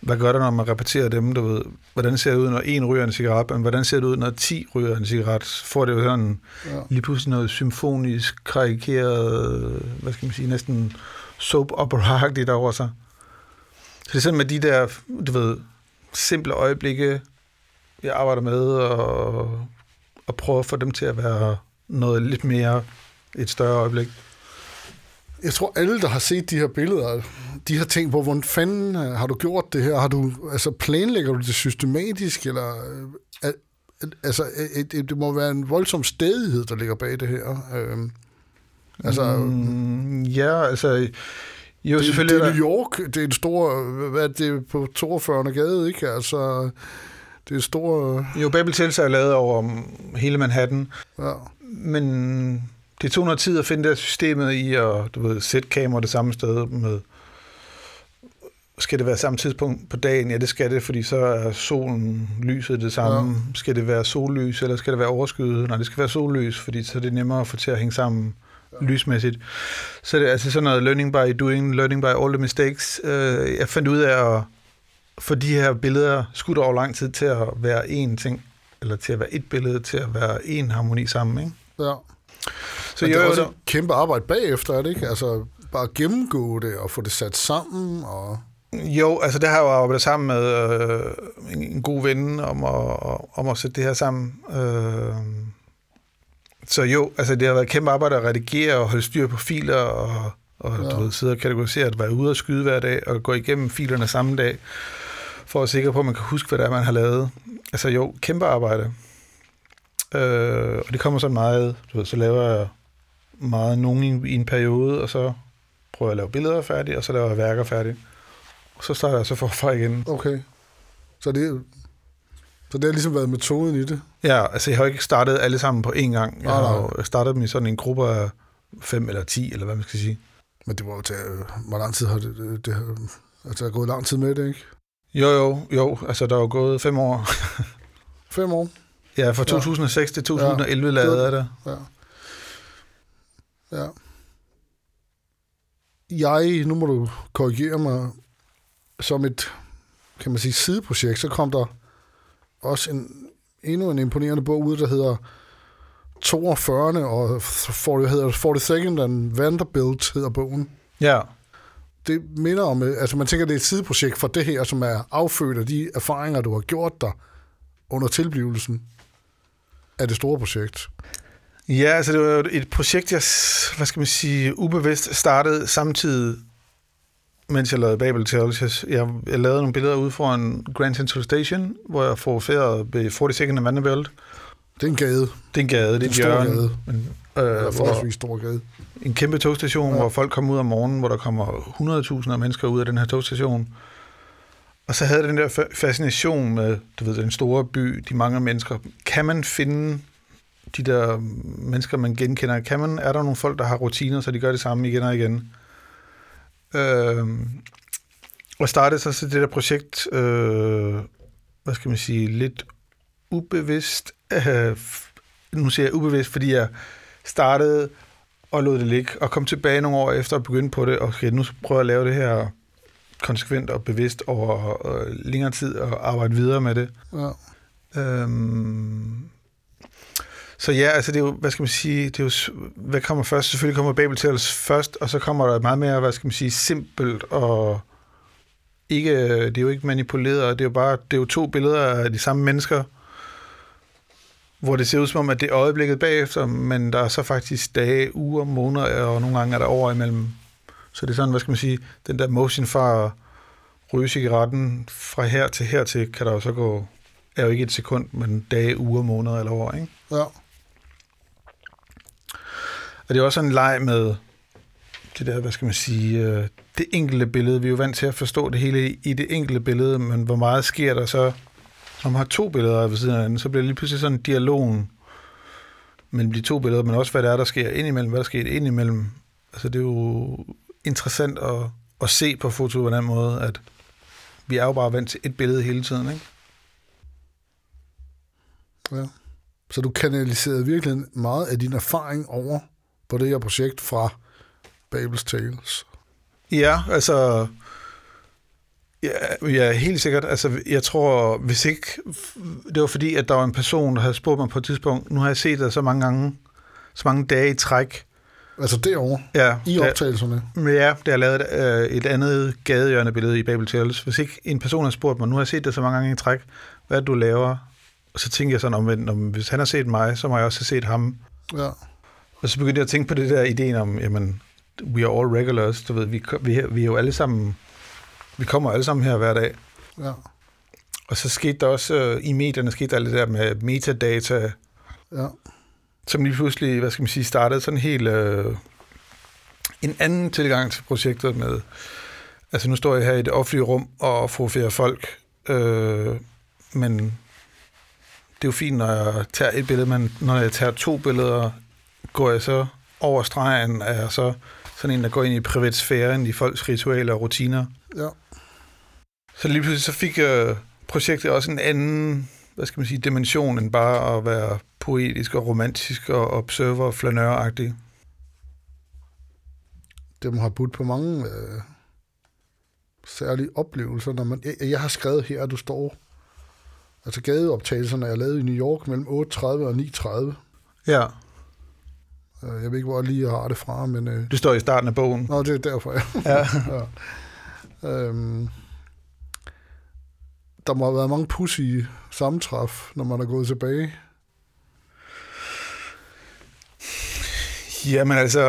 [0.00, 1.62] hvad gør det, når man repeterer dem, du ved,
[1.94, 4.30] hvordan ser det ud, når en ryger en cigaret, men hvordan ser det ud, når
[4.30, 6.80] ti ryger en cigaret, får det jo sådan ja.
[6.88, 10.96] lige pludselig noget symfonisk, karikeret, hvad skal man sige, næsten
[11.38, 12.90] soap opera over sig.
[14.02, 14.86] Så det er sådan med de der,
[15.26, 15.56] du ved,
[16.12, 17.20] simple øjeblikke,
[18.02, 19.66] jeg arbejder med, og,
[20.26, 21.56] og prøver at få dem til at være
[21.88, 22.84] noget lidt mere
[23.38, 24.08] et større øjeblik.
[25.42, 27.20] Jeg tror, alle, der har set de her billeder,
[27.68, 29.96] de har tænkt på, hvordan fanden øh, har du gjort det her?
[29.96, 32.74] Har du, altså, planlægger du det systematisk, eller...
[33.44, 33.52] Øh,
[34.24, 34.44] altså,
[34.92, 37.56] det, det må være en voldsom stedighed, der ligger bag det her.
[37.76, 38.10] Øhm,
[39.04, 41.08] altså, mm, ja, altså,
[41.84, 42.40] jo, det, selvfølgelig.
[42.40, 45.52] Det er New York, det er en stor, hvad er det, på 42.
[45.52, 46.08] gade, ikke?
[46.08, 46.70] Altså,
[47.48, 48.26] det er stor...
[48.36, 49.82] Jo, Babel Tales er lavet over
[50.16, 50.88] hele Manhattan.
[51.18, 51.32] Ja.
[51.60, 52.70] Men
[53.02, 56.10] det tog noget tid at finde det systemet i at du ved, sætte kamera det
[56.10, 57.00] samme sted med
[58.78, 60.30] skal det være samme tidspunkt på dagen?
[60.30, 63.30] Ja, det skal det, fordi så er solen, lyset det samme.
[63.30, 63.34] Ja.
[63.54, 65.68] Skal det være sollys, eller skal det være overskyet?
[65.68, 67.92] Nej, det skal være sollys, fordi så er det nemmere at få til at hænge
[67.92, 68.34] sammen
[68.72, 68.86] ja.
[68.86, 69.38] lysmæssigt.
[70.02, 73.00] Så det er altså sådan noget learning by doing, learning by all the mistakes.
[73.04, 74.42] Øh, jeg fandt ud af at
[75.18, 78.44] få de her billeder skudt over lang tid til at være én ting,
[78.80, 81.52] eller til at være et billede, til at være en harmoni sammen, ikke?
[81.78, 81.94] Ja.
[82.96, 85.08] Så Men det er også et kæmpe arbejde bagefter, er det ikke?
[85.08, 88.38] Altså bare gennemgå det og få det sat sammen og...
[88.72, 91.00] Jo, altså det har jeg jo arbejdet sammen med øh,
[91.52, 94.34] en god ven om at, om at sætte det her sammen.
[94.50, 95.14] Øh,
[96.66, 99.76] så jo, altså det har været kæmpe arbejde at redigere og holde styr på filer
[99.76, 100.90] og, og ja.
[100.90, 103.70] du ved, sidde og kategorisere, at være ude og skyde hver dag og gå igennem
[103.70, 104.58] filerne samme dag,
[105.46, 107.30] for at sikker på, at man kan huske, hvad det er, man har lavet.
[107.72, 108.92] Altså jo, kæmpe arbejde.
[110.14, 112.68] Øh, og det kommer sådan meget, du ved, så laver jeg
[113.32, 115.32] meget nogen i, i en periode, og så
[115.92, 117.96] prøver jeg at lave billeder færdige, og så laver jeg værker færdige.
[118.74, 120.04] Og så starter jeg så forfra igen.
[120.06, 120.40] Okay.
[121.20, 121.64] Så det,
[122.70, 124.02] så det har ligesom været metoden i det?
[124.22, 126.42] Ja, altså jeg har ikke startet alle sammen på én gang.
[126.42, 128.30] Jeg har startet dem i sådan en gruppe af
[128.80, 130.18] fem eller ti, eller hvad man skal sige.
[130.66, 131.16] Men det var jo til,
[131.68, 132.96] hvor lang tid har det, det, det har,
[133.44, 134.64] altså der er gået lang tid med det, ikke?
[135.14, 135.98] Jo, jo, jo.
[136.08, 137.26] Altså, der er jo gået fem år.
[138.38, 138.68] fem år?
[139.18, 140.14] Ja, fra 2006 ja.
[140.14, 140.92] til 2011 ja.
[140.92, 141.48] lavede jeg det.
[141.66, 141.76] Ja.
[143.72, 143.88] Ja.
[146.10, 148.10] Jeg, nu må du korrigere mig,
[149.00, 149.52] som et,
[150.20, 151.64] kan man sige, sideprojekt, så kom der
[152.62, 153.26] også en,
[153.62, 155.16] endnu en imponerende bog ud, der hedder
[156.20, 157.06] 42.
[157.06, 160.70] og 40, hedder 42nd and Vanderbilt hedder bogen.
[161.00, 161.20] Ja.
[162.06, 165.00] Det minder om, altså man tænker, det er et sideprojekt for det her, som er
[165.10, 167.12] affødt af de erfaringer, du har gjort dig
[167.90, 168.82] under tilblivelsen
[169.98, 170.88] af det store projekt.
[171.68, 173.22] Ja, altså det var et projekt, jeg,
[173.76, 176.36] hvad skal man sige, ubevidst startede samtidig,
[177.48, 178.84] mens jeg lavede Babel Tales.
[178.88, 183.32] Jeg, jeg lavede nogle billeder ude foran Grand Central Station, hvor jeg fotograferede ved 40
[183.32, 184.10] Second Vanderbilt.
[184.74, 185.20] Det er en gade.
[185.20, 186.70] Det er en gade, det er en stor gade.
[186.86, 188.60] Men, øh, Eller forholdsvis stor gade.
[189.02, 190.00] En kæmpe togstation, ja.
[190.00, 191.46] hvor folk kommer ud om morgenen, hvor der kommer
[192.24, 193.68] 100.000 af mennesker ud af den her togstation.
[194.88, 198.78] Og så havde den der fascination med, du ved, den store by, de mange mennesker.
[199.06, 199.98] Kan man finde
[200.76, 201.16] de der
[201.58, 202.60] mennesker, man genkender?
[202.60, 205.02] Kan man, er der nogle folk, der har rutiner, så de gør det samme igen
[205.02, 205.52] og igen?
[206.74, 207.26] Øh,
[208.58, 210.94] og startede så det der projekt, øh,
[211.64, 212.66] hvad skal man sige, lidt
[213.30, 214.12] ubevidst.
[214.32, 214.76] Øh,
[215.52, 216.68] nu siger jeg ubevidst, fordi jeg
[217.24, 217.88] startede
[218.50, 221.08] og lod det ligge, og kom tilbage nogle år efter og begyndte på det, og
[221.08, 222.50] okay, nu prøver jeg at lave det her
[223.22, 226.88] konsekvent og bevidst over øh, længere tid og arbejde videre med det.
[227.12, 227.30] Ja.
[228.00, 229.28] Øhm,
[230.58, 233.24] så ja, altså det er jo, hvad skal man sige, det er jo, hvad kommer
[233.24, 233.50] først?
[233.50, 236.50] Selvfølgelig kommer Babel Tales først, og så kommer der meget mere, hvad skal man sige,
[236.50, 237.80] simpelt og
[238.88, 241.84] ikke, det er jo ikke manipuleret, det er jo bare, det er jo to billeder
[241.84, 242.82] af de samme mennesker,
[244.60, 247.22] hvor det ser ud som om, at det er øjeblikket bagefter, men der er så
[247.22, 250.28] faktisk dage, uger, måneder, og nogle gange er der over imellem.
[250.98, 253.10] Så det er sådan, hvad skal man sige, den der motion fra at
[253.92, 256.86] ryge cigaretten fra her til her til, kan der jo så gå,
[257.36, 259.88] er jo ikke et sekund, men dage, uger, måneder eller år, ikke?
[260.10, 260.22] Ja.
[263.08, 264.14] Og det er også en leg med
[265.18, 267.60] det der, hvad skal man sige, øh, det enkelte billede.
[267.60, 270.36] Vi er jo vant til at forstå det hele i det enkelte billede, men hvor
[270.36, 271.32] meget sker der så,
[272.04, 274.16] når man har to billeder ved siden af hinanden, så bliver det lige pludselig sådan
[274.16, 274.84] en dialog
[276.10, 278.46] mellem de to billeder, men også hvad der er, der sker indimellem, hvad der sker
[278.46, 279.06] indimellem.
[279.52, 280.38] Altså det er jo
[280.84, 281.62] interessant at,
[282.00, 283.60] at se på foto på den måde, at
[284.46, 286.26] vi er jo bare vant til et billede hele tiden, ikke?
[288.92, 289.06] Ja.
[289.70, 292.60] Så du kanaliserede virkelig meget af din erfaring over
[293.08, 294.08] på det her projekt fra
[294.90, 295.86] Babels Tales.
[296.50, 297.46] Ja, altså...
[299.02, 300.24] Ja, ja, helt sikkert.
[300.24, 301.86] Altså, jeg tror, hvis ikke...
[302.74, 305.10] Det var fordi, at der var en person, der havde spurgt mig på et tidspunkt,
[305.10, 306.38] nu har jeg set det så mange gange,
[306.94, 308.06] så mange dage i træk.
[308.60, 309.22] Altså derovre?
[309.34, 309.56] Ja.
[309.66, 310.42] I optagelserne?
[310.56, 314.00] Ja, det har lavet et, øh, et andet gadehjørnebillede i Babel Tales.
[314.00, 316.12] Hvis ikke en person har spurgt mig, nu har jeg set det så mange gange
[316.12, 316.40] i træk,
[316.88, 317.56] hvad du laver?
[318.14, 320.46] Og så tænker jeg sådan omvendt, om, hvis han har set mig, så må jeg
[320.46, 321.16] også have set ham.
[321.56, 321.68] Ja.
[322.40, 324.42] Og så begyndte jeg at tænke på det der ideen om, jamen,
[324.94, 327.56] we are all regulars, du ved, vi, vi, vi er jo alle sammen,
[328.36, 329.54] vi kommer alle sammen her hver dag.
[329.98, 330.12] Ja.
[331.08, 334.52] Og så skete der også, øh, i medierne skete der alt det der med metadata,
[335.12, 335.26] ja.
[336.10, 338.56] Som lige pludselig, hvad skal man sige, startede sådan helt øh,
[339.82, 341.60] en anden tilgang til projektet med,
[342.52, 345.06] altså nu står jeg her i det offentlige rum og fotograferer folk,
[345.48, 346.16] øh,
[346.72, 350.96] men det er jo fint, når jeg tager et billede, men når jeg tager to
[350.96, 351.50] billeder
[352.12, 352.66] går jeg så
[353.00, 354.32] over stregen, er jeg så
[354.76, 357.66] sådan en, der går ind i privatsfæren, i folks ritualer og rutiner.
[357.96, 358.08] Ja.
[359.36, 360.56] Så lige pludselig så fik øh,
[360.88, 365.46] projektet også en anden, hvad skal man sige, dimension end bare at være poetisk og
[365.46, 367.74] romantisk og observer og flanøragtig.
[370.22, 371.60] Det må have budt på mange øh,
[373.06, 374.12] særlige oplevelser.
[374.12, 375.96] Når man, jeg, jeg har skrevet her, at du står...
[377.04, 380.34] Altså gadeoptagelserne er lavet i New York mellem 8.30 og 9.30.
[380.86, 381.06] Ja,
[382.42, 384.08] Øh, Jeg ved ikke, hvor jeg lige har det fra, men...
[384.08, 385.26] Øh, det står i starten af bogen.
[385.28, 386.00] nå, det er derfor, ja.
[386.24, 386.46] Ja.
[387.82, 387.88] ja.
[387.88, 388.48] Øhm,
[390.68, 391.60] der må have været mange pussy
[392.10, 393.94] sammentræf, når man er gået tilbage.
[397.86, 398.40] Jamen altså,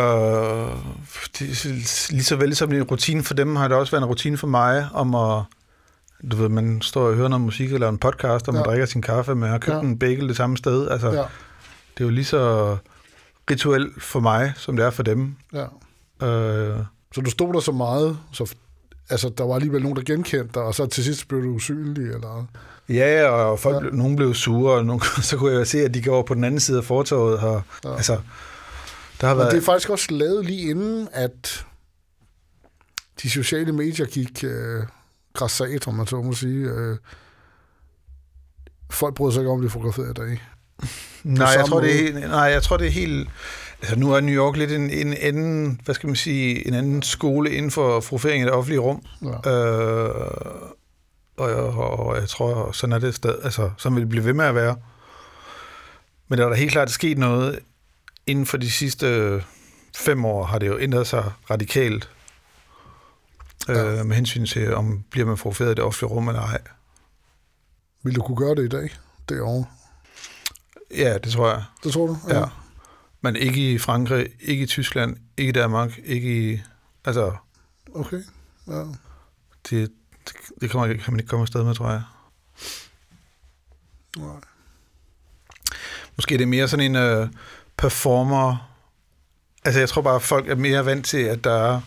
[1.40, 1.66] det,
[2.10, 4.10] lige så vel som det er en rutine for dem, har det også været en
[4.10, 5.44] rutine for mig om at,
[6.32, 8.70] du ved, man står og hører noget musik eller en podcast, og man Ja.
[8.70, 9.82] drikker sin kaffe, man har købt Ja.
[9.82, 10.88] en bagel det samme sted.
[10.90, 12.78] Altså, Ja, det er jo lige så
[13.52, 15.36] rituelt for mig, som det er for dem.
[15.54, 15.66] ja.
[16.28, 16.80] Øh,
[17.16, 18.54] Så du stod der så meget, så
[19.10, 22.04] altså, der var alligevel nogen, der genkendte dig, og så til sidst blev du usynlig,
[22.12, 22.46] eller...
[22.90, 23.90] ja, og folk, Ja.
[23.90, 23.96] ja.
[23.96, 26.44] nogen blev sure, og nogen, så kunne jeg se, at de går over på den
[26.44, 27.40] anden side af fortorvet.
[27.40, 27.96] Og, Ja.
[27.96, 28.18] Altså,
[29.22, 29.52] der har Men været...
[29.52, 31.66] det er faktisk også lavet lige inden, at
[33.24, 34.84] de sociale medier gik øh,
[35.34, 36.70] græssat, om man så må sige.
[36.70, 36.98] Øh,
[38.92, 40.44] folk bryder sig ikke om, de fotograferer dig.
[41.24, 43.30] Nej, jeg tror, det er, nej, jeg tror, det er helt...
[43.82, 47.02] Altså, nu er New York lidt en, en anden, hvad skal man sige, en anden
[47.02, 49.04] skole inden for fotografering i det offentlige rum.
[49.22, 49.52] Ja.
[49.52, 50.32] Øh,
[51.38, 54.34] og, jeg, og jeg tror, sådan er det stadig, altså, sådan vil det blive ved
[54.34, 54.76] med at være.
[56.28, 57.60] Men der er da helt klart sket noget.
[58.26, 59.44] Inden for de sidste
[59.96, 62.10] fem år har det jo ændret sig radikalt.
[63.68, 64.00] Ja.
[64.00, 66.62] Øh, med hensyn til, om bliver man fotograferet i det offentlige rum eller ej.
[68.04, 68.90] Vil du kunne gøre det i dag,
[69.30, 69.66] derovre?
[70.98, 71.64] Ja, det tror jeg.
[71.84, 72.18] Det tror du?
[72.30, 72.44] Ja.
[73.22, 76.62] Men ikke i Frankrig, ikke i Tyskland, ikke i Danmark, ikke i...
[77.06, 77.34] Altså,
[77.96, 78.22] Okay.
[78.68, 78.80] Ja.
[79.70, 79.92] det,
[80.28, 82.02] det, det kommer, kan man ikke komme afsted med, tror jeg.
[84.18, 84.42] Nej.
[86.16, 87.30] Måske er det mere sådan en uh,
[87.78, 88.66] performer...
[89.66, 91.82] Altså, jeg tror bare, at folk er mere vant til, at der er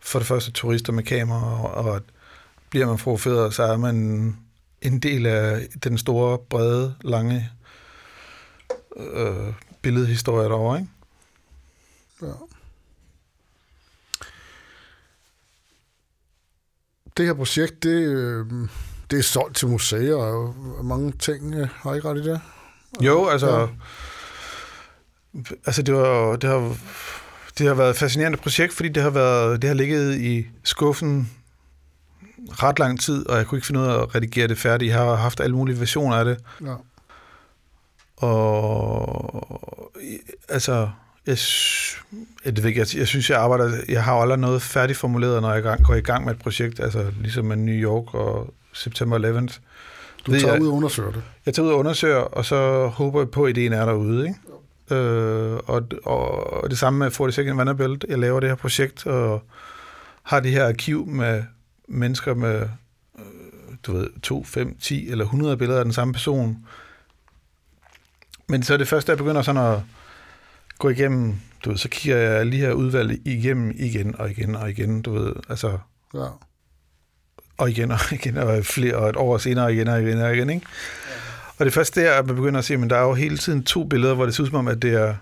[0.00, 2.02] for det første turister med kamera, og, og at
[2.70, 3.96] bliver man fotograferet, så er man
[4.82, 7.50] en del af den store, brede, lange
[8.96, 9.52] øh,
[9.84, 10.90] billedhistorie derovre, ikke?
[12.22, 12.32] Ja.
[17.16, 18.46] Det her projekt, det, øh,
[19.10, 21.54] det er solgt til museer og mange ting.
[21.54, 22.40] øh, Har I ikke ret i det?
[23.00, 23.58] Jo, altså...
[23.58, 23.66] Ja.
[25.66, 26.76] Altså, det, var, det, har,
[27.58, 31.30] det har været et fascinerende projekt, fordi det har, været, det har ligget i skuffen
[32.50, 34.90] ret lang tid, og jeg kunne ikke finde ud af at redigere det færdigt.
[34.90, 36.38] Jeg har haft alle mulige versioner af det.
[36.60, 36.74] Ja.
[38.24, 39.92] Og
[40.48, 40.88] altså,
[41.26, 41.38] jeg,
[42.44, 45.52] jeg, det ved ikke, jeg, jeg synes, jeg arbejder, jeg har aldrig noget færdigformuleret, når
[45.52, 49.16] jeg gang, går i gang med et projekt, altså ligesom med New York og September
[49.16, 49.40] 11.
[50.26, 51.22] Du tager jeg- ud og undersøger det.
[51.46, 54.26] Jeg tager ud og undersøger, og så håber jeg på, at ideen er derude.
[54.28, 54.38] Ikke?
[55.04, 58.04] Øh, og, og, og det samme med 40 Second Vanderbilt.
[58.08, 59.42] Jeg laver det her projekt, og
[60.22, 61.42] har det her arkiv med
[61.88, 62.60] mennesker med,
[63.18, 63.24] øh,
[63.86, 66.58] du ved, 2, 5, 10 eller 100 billeder af den samme person.
[68.48, 69.78] Men så er det først, da jeg begynder sådan at
[70.78, 74.70] gå igennem, du ved, så kigger jeg lige her udvalg igennem igen og igen og
[74.70, 75.78] igen, du ved, altså,
[76.14, 76.26] Ja.
[77.58, 80.50] og igen og igen, og flere, og et år senere igen og igen og igen,
[80.50, 80.66] ikke?
[81.58, 83.38] Og det er først der, at man begynder at se, men der er jo hele
[83.38, 85.14] tiden to billeder, hvor det ser ud som om, at det er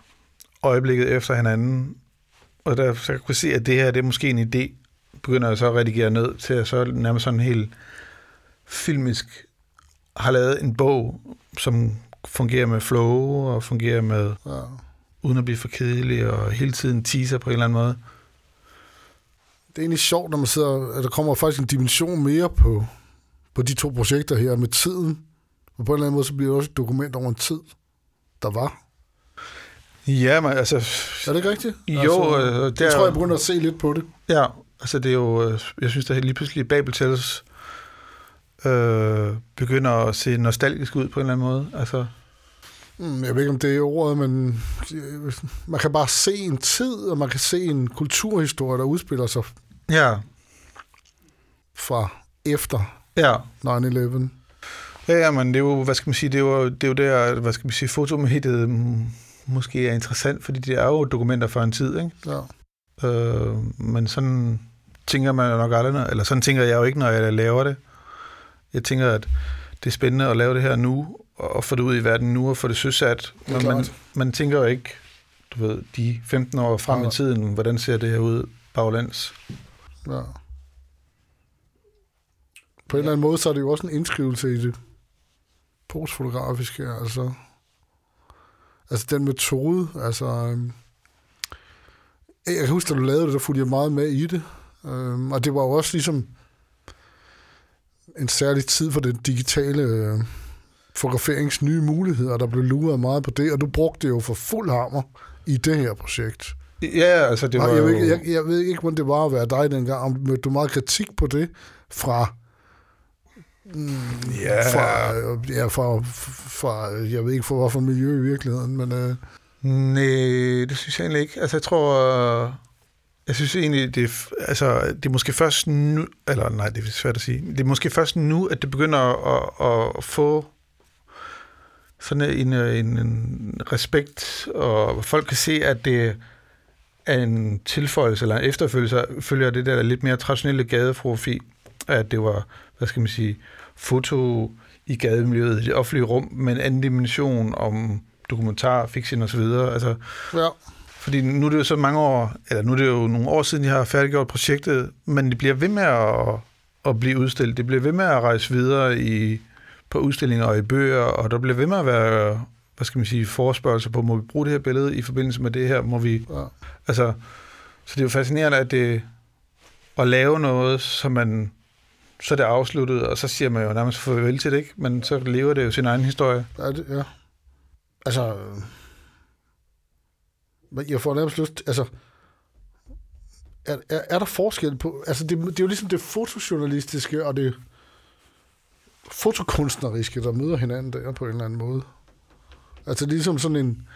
[0.62, 1.96] øjeblikket efter hinanden.
[2.64, 4.72] Og der så kan jeg kunne se, at det her, det er måske en idé,
[5.22, 7.72] begynder jeg så at redigere ned til at så nærmest sådan helt
[8.66, 9.26] filmisk
[10.16, 11.20] har lavet en bog,
[11.58, 11.92] som
[12.24, 14.60] fungerer med flow og fungerer med, ja.
[15.22, 17.96] uden at blive for kedelig og hele tiden teaser på en eller anden måde.
[19.68, 22.86] Det er egentlig sjovt, når man sidder, at der kommer faktisk en dimension mere på,
[23.54, 25.18] på de to projekter her med tiden.
[25.78, 27.58] Og på en eller anden måde, så bliver det også et dokument over en tid,
[28.42, 28.82] der var.
[30.06, 30.76] Ja, men altså...
[30.76, 31.76] Er det ikke rigtigt?
[31.88, 34.04] Jo, altså, øh, jeg der- tror, jeg begynder at se lidt på det.
[34.28, 34.46] Ja,
[34.80, 37.44] altså det er jo, øh, jeg synes, at lige pludselig Babel Tales
[38.64, 41.68] øh, begynder at se nostalgisk ud på en eller anden måde.
[41.74, 42.06] Altså,
[42.98, 44.62] Mm, Jeg ved ikke, om det er ordet, men
[44.94, 45.32] øh,
[45.66, 49.42] man kan bare se en tid, og man kan se en kulturhistorie, der udspiller sig
[49.90, 50.14] ja,
[51.74, 52.08] fra
[52.44, 53.34] efter ja.
[53.36, 54.28] 9-11.
[55.08, 56.88] Ja, ja, men det er jo, hvad skal man sige, det er jo, det er
[56.88, 58.68] jo der, hvad skal man sige, fotomediet
[59.46, 62.10] måske er interessant, fordi det er jo dokumenter for en tid, ikke?
[62.26, 63.08] Ja.
[63.08, 64.60] Øh, men sådan
[65.06, 67.76] tænker man jo nok aldrig, eller sådan tænker jeg jo ikke, når jeg laver det.
[68.74, 69.28] Jeg tænker, at
[69.84, 72.50] det er spændende at lave det her nu, og få det ud i verden nu,
[72.50, 73.32] og få det søsat.
[73.46, 74.90] Det Men man, man tænker jo ikke,
[75.50, 77.08] du ved, de 15 år frem Nej.
[77.08, 79.34] i tiden, hvordan ser det her ud baglands?
[80.06, 80.20] ja.
[82.88, 84.74] På en eller anden måde, så er det jo også en indskrivelse i det
[85.88, 87.32] postfotografiske, altså,
[88.90, 90.72] altså den metode, altså, øhm,
[92.46, 94.42] jeg kan huske, da du lavede det, der fulgte jeg meget med i det,
[94.84, 96.28] øhm, og det var jo også ligesom
[98.18, 100.18] en særlig tid for den digitale øh,
[100.94, 104.34] fotograferings nye muligheder, der blev luret meget på det, og du brugte det jo for
[104.34, 105.02] fuld hammer
[105.46, 106.46] i det her projekt.
[106.82, 107.96] Ja, altså det var jeg, ved, jo...
[107.96, 110.00] ikke- jeg, jeg ved ikke, hvordan det var at være dig dengang.
[110.02, 111.48] Om du meget kritik på det
[111.90, 112.32] fra,
[114.40, 116.00] ja, fra, øh, ja, fra,
[116.50, 119.14] fra, jeg ved ikke, for hvorfor miljø i virkeligheden, men øh,
[119.62, 121.40] Nej, det synes jeg egentlig ikke.
[121.40, 121.94] Altså, jeg tror...
[122.44, 122.50] øh,
[123.26, 126.06] jeg synes egentlig, det er, altså, det er måske først nu...
[126.28, 127.44] Eller nej, det er svært at sige.
[127.50, 130.46] Det er måske først nu, at det begynder at, at få
[132.00, 136.16] sådan en, øh, en, en respekt, og folk kan se, at det
[137.06, 141.40] er en tilføjelse eller en efterfølgelse følger det der lidt mere traditionelle gadefotografi,
[141.88, 142.46] at det var,
[142.78, 143.38] hvad skal man sige,
[143.76, 144.50] foto
[144.86, 149.40] i gademiljøet, i det offentlige rum, med en anden dimension om dokumentar, fiction osv.
[149.40, 149.94] Altså,
[150.34, 150.48] ja,
[151.02, 153.42] fordi nu er det jo så mange år, eller nu er det jo nogle år
[153.42, 156.40] siden, jeg har færdiggjort projektet, men det bliver ved med at,
[156.84, 157.56] at blive udstillet.
[157.56, 159.40] Det bliver ved med at rejse videre i,
[159.90, 162.44] på udstillinger og i bøger, og der bliver ved med at være,
[162.76, 165.50] hvad skal man sige, forespørgelser på, må vi bruge det her billede i forbindelse med
[165.50, 165.82] det her?
[165.82, 166.44] Må vi, ja.
[166.88, 167.12] altså,
[167.84, 169.02] så det er jo fascinerende, at det,
[169.98, 171.52] at lave noget, som man,
[172.20, 174.72] så er det afsluttet, og så siger man jo nærmest farvel til det, ikke?
[174.76, 176.46] Men så lever det jo sin egen historie.
[176.58, 177.02] Ja, det, ja.
[178.06, 178.34] Altså,
[180.88, 181.84] jeg får nærmest lyst, altså,
[183.64, 187.36] er, er, er der forskel på, altså det, det er jo ligesom det fotojournalistiske og
[187.36, 187.54] det
[189.10, 191.82] fotokunstneriske, der møder hinanden der på en eller anden måde.
[192.86, 193.88] Altså ligesom sådan en,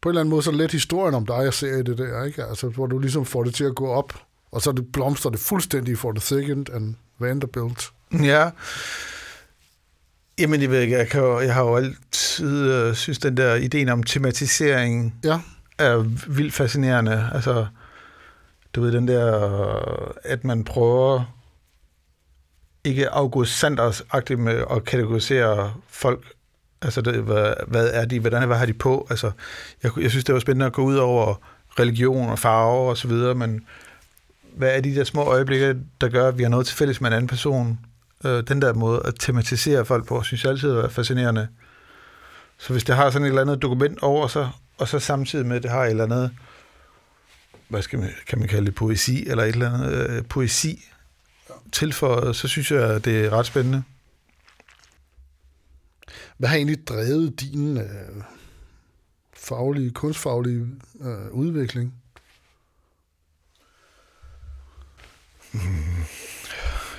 [0.00, 2.24] på en eller anden måde så let historien om dig, jeg ser i det der,
[2.24, 2.44] ikke?
[2.44, 4.12] Altså hvor du ligesom får det til at gå op,
[4.50, 7.92] og så blomstrer det fuldstændig for The Second and Vanderbilt.
[8.12, 8.50] Ja.
[10.38, 13.54] Jamen, jeg ved ikke, jeg, kan jo, jeg har jo altid øh, synes, den der
[13.54, 15.40] ideen om tematisering Ja,
[15.78, 15.96] er
[16.28, 17.30] vildt fascinerende.
[17.34, 17.66] Altså,
[18.74, 21.36] du ved, den der, at man prøver
[22.84, 26.24] ikke August Sanders-agtigt med at kategorisere folk.
[26.82, 29.06] Altså, det, hvad, hvad er de, hvordan hvad har de på?
[29.10, 29.30] Altså,
[29.82, 31.34] jeg, jeg synes, det var spændende at gå ud over
[31.78, 33.66] religion og farve og så videre, men
[34.56, 37.10] hvad er de der små øjeblikke, der gør, at vi har noget til fælles med
[37.10, 37.78] en anden person?
[38.24, 41.48] Øh, den der måde at tematisere folk på, synes jeg altid er fascinerende.
[42.58, 45.56] Så hvis det har sådan et eller andet dokument over sig, og så samtidig med,
[45.56, 46.30] at det har et eller andet,
[47.68, 50.88] hvad skal man, kan man kalde det, poesi, eller et eller andet øh, poesi
[51.72, 53.82] tilføjet, så synes jeg, at det er ret spændende.
[56.38, 58.22] Hvad har egentlig drevet din øh,
[59.32, 60.66] faglige, kunstfaglige
[61.00, 61.94] øh, udvikling?